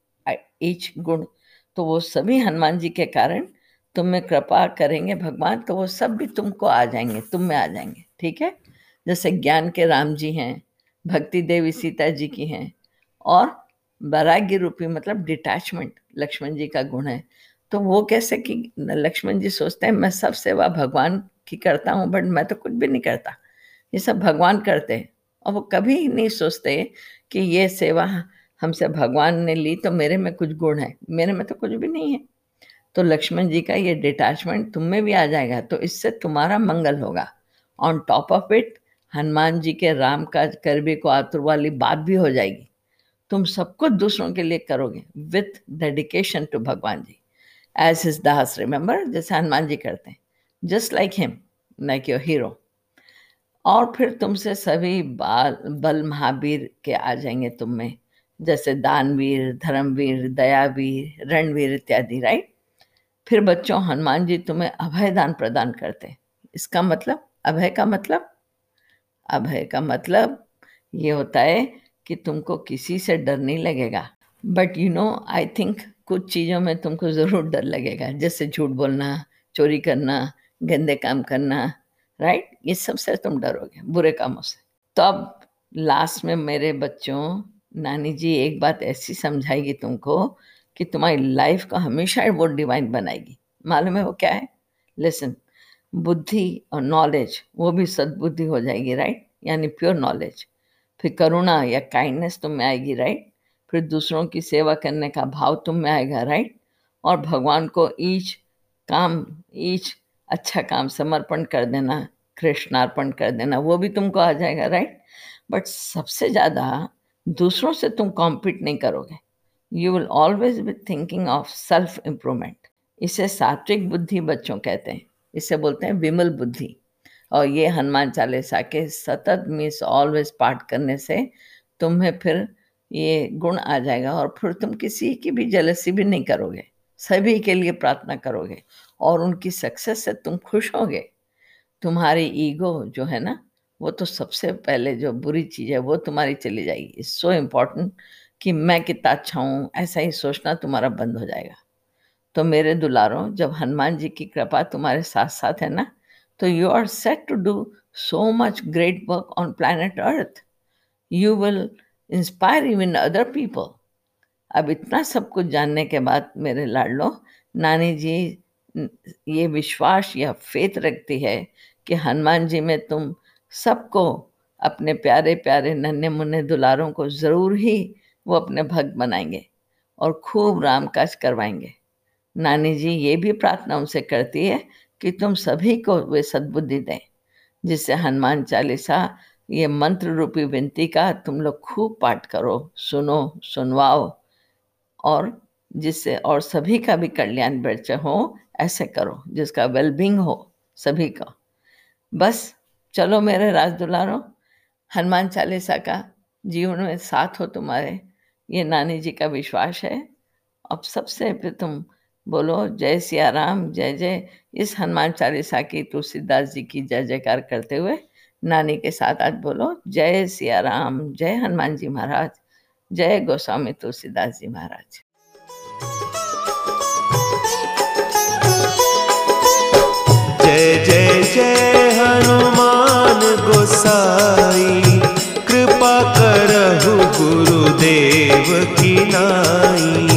each 0.62 0.92
गुण। 0.98 1.24
तो 1.78 1.84
वो 1.84 1.98
सभी 2.00 2.38
हनुमान 2.38 2.78
जी 2.78 2.88
के 2.88 3.04
कारण 3.06 3.46
तुम 3.96 4.06
में 4.06 4.20
कृपा 4.22 4.66
करेंगे 4.68 5.14
भगवान 5.14 5.60
तो 5.60 5.74
वो 5.76 5.86
सब 5.86 6.16
भी 6.16 6.26
तुमको 6.26 6.66
आ 6.66 6.84
जाएँगे, 6.84 7.20
तुम 7.32 7.42
में 7.42 7.54
आ 7.56 7.66
जाएँगे, 7.66 8.04
ठीक 8.20 8.40
है? 8.42 8.50
जैसे 9.06 9.30
ज्ञान 9.32 9.68
के 9.70 9.86
राम 9.86 10.14
जी 10.14 10.32
हैं, 10.32 10.62
भक्ति 11.04 11.42
देवी 11.42 11.72
सीता 11.72 12.08
जी 12.10 12.28
की 12.28 12.46
हैं, 12.46 12.72
और 13.26 13.56
वैराग्य 14.00 14.56
रूपी 14.56 14.86
मतलब 14.86 15.24
डिटैचमेंट 15.24 15.92
लक्ष्मण 16.18 16.54
जी 16.54 16.66
का 16.66 16.82
गुण 16.84 17.06
है 17.06 17.22
तो 17.72 17.80
वो 17.80 18.02
कैसे 18.04 18.38
कि 18.38 18.72
लक्ष्मण 18.78 19.40
जी 19.40 19.50
सोचते 19.50 19.86
हैं, 19.86 19.92
मैं 19.92 20.10
सब 20.10 20.32
सेवा 20.32 20.68
भगवान 20.68 21.22
की 21.48 21.56
करता 21.56 21.92
हूँ, 21.92 22.06
बट 22.06 22.24
मैं 22.24 22.44
तो 22.44 22.54
कुछ 22.54 22.72
भी 22.72 22.86
नहीं 22.86 23.02
करता। 23.02 23.34
ये 23.92 24.00
सब 24.00 24.18
भगवान 24.20 24.60
करते 24.60 24.96
हैं, 24.96 25.08
और 25.46 25.52
वो 25.52 25.60
कभी 25.72 26.06
नहीं 26.08 26.28
सोचते 26.30 26.90
कि 27.30 27.40
ये 27.40 27.68
सेवा 27.68 28.06
हमसे 28.60 28.88
भगवान 28.88 29.38
ने 29.44 29.54
ली 29.54 29.74
तो 29.76 29.90
मेरे 29.90 30.16
में 30.16 30.32
कुछ 30.34 30.52
गुण 30.54 30.78
है। 30.78 30.94
मेरे 31.10 31.32
में 31.32 31.46
तो 31.46 31.54
कुछ 31.54 31.70
भी 31.70 31.88
नहीं 31.88 32.12
है। 32.12 32.20
तो 32.96 33.02
लक्ष्मण 33.02 33.48
जी 33.48 33.60
का 33.62 33.74
ये 33.74 33.94
डिटैचमेंट 33.94 34.72
तुम 34.74 34.82
में 34.82 35.02
भी 35.04 35.12
आ 35.12 35.26
जाएगा 35.26 35.60
तो 35.60 35.78
इससे 35.78 36.10
तुम्हारा 36.12 36.58
मंगल 36.58 36.98
होगा। 37.00 37.26
On 37.78 37.98
top 38.08 38.32
of 38.32 38.52
it 38.54 38.78
Hanuman 39.12 39.60
ji 39.60 39.72
के 39.72 39.92
राम 39.92 40.24
का, 40.24 40.46
करबे 40.46 40.94
को 40.96 41.08
आतुर 41.08 41.40
वाली 41.40 41.70
बात 41.70 41.98
भी 41.98 42.14
हो 42.14 42.30
जाएगी। 42.30 42.68
तुम 43.30 43.44
सब 43.44 43.74
कुछ 43.76 43.92
दूसरों 43.92 44.32
के 44.32 44.42
लिए 44.42 44.58
करोगे 44.58 45.04
विथ 45.16 45.60
डेडिकेशन 45.70 46.44
टू 46.44 46.58
भगवान 46.58 47.02
जी। 47.02 47.20
एज 47.76 48.02
हिज 48.04 48.20
दास 48.20 48.58
रिमेंबर 48.58 49.04
जैसे 49.04 49.34
हनुमान 49.34 49.66
जी 49.66 49.76
करते 49.76 50.10
हैं। 50.10 50.16
Just 50.62 50.94
like 50.94 51.10
him 51.14 51.38
like 51.78 52.08
your 52.08 52.20
hero 52.20 52.58
और 53.64 53.92
फिर 53.96 54.10
तुमसे 54.10 54.54
सभी 54.54 55.02
बाल, 55.02 55.56
बल 55.66 56.02
महावीर 56.02 56.70
के 56.84 56.92
आ 56.92 57.14
जाएँगे 57.14 57.50
तुम 57.50 57.70
में। 57.70 57.98
जैसे 58.40 58.74
दानवीर, 58.76 59.52
धर्मवीर, 59.64 60.28
दयावीर, 60.30 61.26
रणवीर 61.28 61.72
इत्यादि 61.74 62.20
राइट 62.20 62.52
फिर 63.26 63.40
बच्चों, 63.40 63.80
हनुमान 63.82 64.26
जी 64.26 64.38
तुम्हें 64.40 64.70
अभय 64.70 65.10
दान 65.10 65.32
प्रदान 65.32 65.72
करते 65.72 66.16
इसका 66.54 66.82
मतलब 66.82 67.24
अभय 67.44 67.70
का 67.70 67.84
मतलब? 67.86 68.28
अभय 69.28 69.64
का 69.64 69.80
मतलब 69.80 70.44
ये 70.94 71.10
होता 71.10 71.40
है 71.40 71.64
कि 72.06 72.14
तुमको 72.16 72.56
किसी 72.58 72.98
से 72.98 73.16
डर 73.16 73.38
नहीं 73.38 73.58
लगेगा। 73.58 74.08
But 74.44 74.78
you 74.78 74.92
know 74.92 75.04
I 75.28 75.46
think 75.58 75.80
कुछ 76.06 76.32
चीज़ों 76.32 76.60
में 76.60 76.76
तुमको 76.80 77.10
ज़रूर 77.12 77.48
डर 77.50 77.62
लगेगा। 77.64 78.10
जैसे 78.12 78.46
झूठ 78.46 78.70
बोलना, 78.70 79.24
चोरी 79.54 79.78
करना, 79.80 80.32
गंदे 80.62 80.94
काम 80.96 81.22
करना 81.22 81.64
राइट 82.20 82.50
ये 82.66 82.74
सबसे 82.74 83.16
तुम 83.16 83.40
डरोगे, 83.40 83.80
बुरे 83.82 84.12
कामों 84.12 84.42
से। 84.42 84.58
तो 84.96 85.02
अब 85.02 85.40
लास्ट 85.72 86.24
में 86.24 86.34
मेरे 86.36 86.72
बच्चों 86.74 87.20
नानी 87.74 88.12
जी, 88.12 88.32
एक 88.36 88.58
बात 88.60 88.82
ऐसी 88.82 89.14
समझाएगी 89.14 89.72
तुमको 89.72 90.26
कि 90.76 90.84
तुम्हारी 90.84 91.16
लाइफ 91.34 91.64
को 91.64 91.76
हमेशा 91.76 92.24
वो 92.32 92.46
डिवाइन 92.46 92.90
बनाएगी। 92.92 93.36
मालूम 93.64 93.96
है 93.96 94.04
वो 94.04 94.12
क्या 94.12 94.30
है? 94.30 94.48
लेसन 94.98 95.34
बुद्धि 95.92 96.62
और 96.72 96.80
नॉलेज 96.82 97.42
वो 97.56 97.72
भी 97.72 97.86
सद्बुद्धि 97.86 98.44
हो 98.44 98.60
जाएगी 98.60 98.94
राइट 98.94 99.26
यानी 99.44 99.68
प्योर 99.68 99.94
नॉलेज 99.94 100.46
फिर 101.00 101.14
करुणा 101.18 101.62
या 101.64 101.80
काइंडनेस 101.80 102.38
तुम 102.42 102.50
में 102.50 102.64
आएगी 102.66 102.94
राइट 102.94 103.26
फिर 103.72 103.80
दूसरों 103.80 104.26
की 104.26 104.40
सेवा 104.40 104.74
करने 104.74 105.08
का 105.08 105.24
भाव 105.24 105.62
तुम 105.66 105.76
में 105.76 105.90
आएगा 105.90 106.22
राइट 106.22 106.56
और 107.04 107.16
भगवान 107.20 107.68
को 107.68 107.88
ईच 108.00 108.32
काम, 108.88 109.26
ईच 109.54 109.96
अच्छा 110.28 110.62
काम 110.62 110.88
समर्पण 110.88 111.44
कर 111.44 111.64
देना, 111.64 112.06
कृष्णार्पण 112.36 113.10
कर 113.10 113.30
देना, 113.30 113.58
वो 113.58 113.78
भी 113.78 113.88
तुमको 113.88 114.20
आ 114.20 114.32
जाएगा 114.32 114.66
राइट 114.66 115.00
बट 115.50 115.66
सबसे 115.66 116.28
ज़्यादा 116.30 116.88
दूसरों 117.28 117.72
से 117.72 117.88
तुम 117.88 118.10
कॉम्पीट 118.10 118.62
नहीं 118.62 118.78
करोगे। 118.78 119.16
You 119.72 119.92
will 119.92 120.06
always 120.06 120.60
be 120.60 120.72
thinking 120.72 121.28
of 121.28 121.48
self 121.48 122.00
improvement 122.06 122.56
इसे 123.02 123.28
सात्विक 123.28 123.88
बुद्धि 123.90 124.20
बच्चों 124.20 124.58
कहते 124.58 124.90
हैं। 124.90 125.06
इसे 125.34 125.56
बोलते 125.56 125.86
हैं 125.86 125.92
विमल 125.92 126.30
बुद्धि। 126.30 126.76
और 127.32 127.46
ये 127.46 127.66
हनुमान 127.66 128.10
चालीसा 128.10 128.60
के 128.60 128.88
सतत 128.88 129.44
मिस 129.48 129.82
ऑलवेज 129.82 130.30
पाठ 130.30 130.70
करने 130.70 130.98
से 130.98 131.30
तुम्हें 131.80 132.18
फिर 132.18 132.48
ये 132.92 133.28
गुण 133.32 133.58
आ 133.58 133.78
जाएगा 133.78 134.12
और 134.12 134.34
फिर 134.38 134.52
तुम 134.52 134.74
किसी 134.74 135.14
की 135.14 135.30
भी 135.30 135.44
जलसी 135.44 135.92
भी 135.92 136.04
नहीं 136.04 136.24
करोगे। 136.24 136.64
सभी 136.96 137.40
के 137.40 137.54
लिए 137.54 137.72
प्रार्थना 137.72 138.16
करोगे 138.16 138.62
और 139.00 139.20
उनकी 139.20 139.50
सक्सेस 139.50 140.04
से 140.04 140.12
तुम 140.12 140.36
खुश 140.36 140.74
होगे। 140.74 141.10
तुम्हारी 141.82 142.24
ईगो 142.24 142.84
जो 142.86 143.04
है 143.04 143.20
ना 143.20 143.47
वो 143.80 143.90
तो 143.90 144.04
सबसे 144.04 144.52
पहले 144.52 144.94
जो 144.96 145.12
बुरी 145.14 145.42
चीज़ 145.44 145.72
है, 145.72 145.78
वो 145.78 145.96
तुम्हारी 145.98 146.34
चली 146.34 146.64
जाएगी। 146.64 146.94
इट्स 146.98 147.14
सो 147.20 147.32
इंपॉर्टेंट 147.32 147.92
कि 148.40 148.52
मैं 148.52 148.82
कितना 148.84 149.10
अच्छा 149.12 149.40
हूँ, 149.40 149.70
ऐसा 149.76 150.00
ही 150.00 150.12
सोचना 150.12 150.54
तुम्हारा 150.56 150.88
बंद 150.90 151.16
हो 151.18 151.26
जाएगा। 151.26 151.54
तो 152.36 152.44
मेरे 152.44 152.74
दुलारों, 152.74 153.34
जब 153.34 153.52
हनुमान 153.52 153.96
जी 153.98 154.08
की 154.08 154.24
कृपा 154.26 154.62
तुम्हारे 154.64 155.02
साथ 155.04 155.28
साथ 155.30 155.62
है 155.62 155.68
ना 155.70 155.90
तो 156.40 156.46
you 156.46 156.68
are 156.70 156.86
set 156.86 157.26
to 157.28 157.34
do 157.36 157.54
so 157.98 158.30
much 158.32 158.60
great 158.66 159.04
work 159.08 159.32
on 159.38 159.52
planet 159.52 159.98
earth 160.00 160.42
you 161.10 161.34
will 161.36 161.68
inspire 162.10 162.66
even 162.66 162.94
other 162.94 163.30
people 163.32 163.74
अब 164.50 164.70
इतना 164.70 165.02
सब 165.02 165.28
कुछ 165.28 165.46
जानने 165.46 165.84
के 165.86 166.00
बाद 166.00 166.30
मेरे 166.36 166.64
लाडलो, 166.66 167.10
नानी 167.54 167.94
जी, 167.96 168.42
ये 169.28 169.46
विश्वास 169.46 170.12
या 170.16 170.32
फेत 170.32 170.78
रखती 170.78 171.18
है 171.20 171.36
कि 171.86 171.94
हनुमान 171.96 172.46
जी 172.48 172.60
में 172.60 172.78
तुम 172.86 173.14
सबको 173.52 174.04
अपने 174.62 174.94
प्यारे 174.94 175.34
प्यारे 175.34 175.74
नन्हे 175.74 176.08
मुन्ने 176.08 176.42
दुलारों 176.42 176.90
को 176.92 177.08
ज़रूर 177.10 177.56
ही 177.56 177.94
वो 178.26 178.34
अपने 178.34 178.62
भक्त 178.62 178.94
बनाएँगे 178.96 179.44
और 179.98 180.12
खूब 180.24 180.62
राम 180.64 180.86
काज 180.86 181.14
करवाएँगे। 181.14 181.72
नानी 182.36 182.74
जी 182.74 182.90
ये 182.90 183.16
भी 183.16 183.32
प्रार्थना 183.32 183.76
उनसे 183.76 184.00
करती 184.00 184.46
है 184.46 184.62
कि 185.00 185.10
तुम 185.12 185.34
सभी 185.34 185.76
को 185.76 185.96
वे 186.04 186.22
सद्बुद्धि 186.22 186.78
दें, 186.80 186.98
जिससे 187.64 187.94
हनुमान 187.94 188.42
चालीसा 188.44 189.18
ये 189.48 189.66
मंत्र 189.68 190.10
रूपी 190.10 190.44
विनती 190.44 190.86
का 190.86 191.10
तुम 191.12 191.40
लोग 191.40 191.60
खूब 191.60 191.96
पाठ 192.02 192.26
करो, 192.26 192.70
सुनो, 192.76 193.40
सुनवाओ 193.44 194.10
और 195.04 195.40
जिससे 195.76 196.16
और 196.16 196.40
सभी 196.40 196.78
का 196.78 196.96
भी 196.96 197.08
कल्याण 197.08 197.60
बच्चे 197.62 197.94
हो, 197.94 198.38
ऐसे 198.60 198.86
करो 198.86 199.22
जिसका 199.28 199.64
वेलबींग 199.66 200.18
हो 200.18 200.50
सभी 200.78 201.08
का। 201.10 201.32
बस 202.12 202.54
चलो 202.94 203.20
मेरे 203.20 203.50
राज 203.52 203.72
दुलारो, 203.72 204.16
हनुमान 204.90 205.28
चालीसा 205.28 205.76
का 205.78 206.02
जीवन 206.44 206.80
में 206.80 206.96
साथ 206.96 207.40
हो 207.40 207.46
तुम्हारे, 207.46 208.00
ये 208.48 208.64
नानी 208.64 208.98
जी 209.00 209.12
का 209.12 209.26
विश्वास 209.26 209.80
है। 209.84 210.08
अब 210.70 210.82
सबसे 210.82 211.32
तुम 211.50 211.84
बोलो, 212.26 212.56
जय 212.68 212.98
सिया 213.00 213.28
राम, 213.30 213.70
जय 213.72 213.92
जय। 213.92 214.28
इस 214.54 214.74
हनुमान 214.78 215.12
चालीसा 215.12 215.62
की, 215.62 215.82
तुलसीदास 215.82 216.52
जी 216.52 216.62
की 216.62 216.82
जय 216.82 217.04
जयकार 217.04 217.40
करते 217.40 217.76
हुए 217.76 217.98
नानी 218.42 218.76
के 218.76 218.90
साथ 218.90 219.22
आज 219.22 219.34
बोलो, 219.34 219.80
जय 219.88 220.26
सिया 220.26 220.60
राम, 220.60 221.00
जय 221.12 221.34
हनुमान 221.34 221.76
जी 221.76 221.88
महाराज, 221.88 222.30
जय 222.90 223.20
गोस्वामी 223.20 223.72
तुलसीदास 223.72 224.38
जी 224.40 224.46
महाराज। 224.46 225.02
जय 230.42 230.84
जय 230.84 231.22
जय 231.34 231.90
हनुमान 231.98 232.57
गोसाई। 233.40 234.82
कृपा 235.48 236.14
करहु 236.18 236.96
गुरुदेव 236.96 238.64
की 238.80 238.94
नाई। 239.04 240.07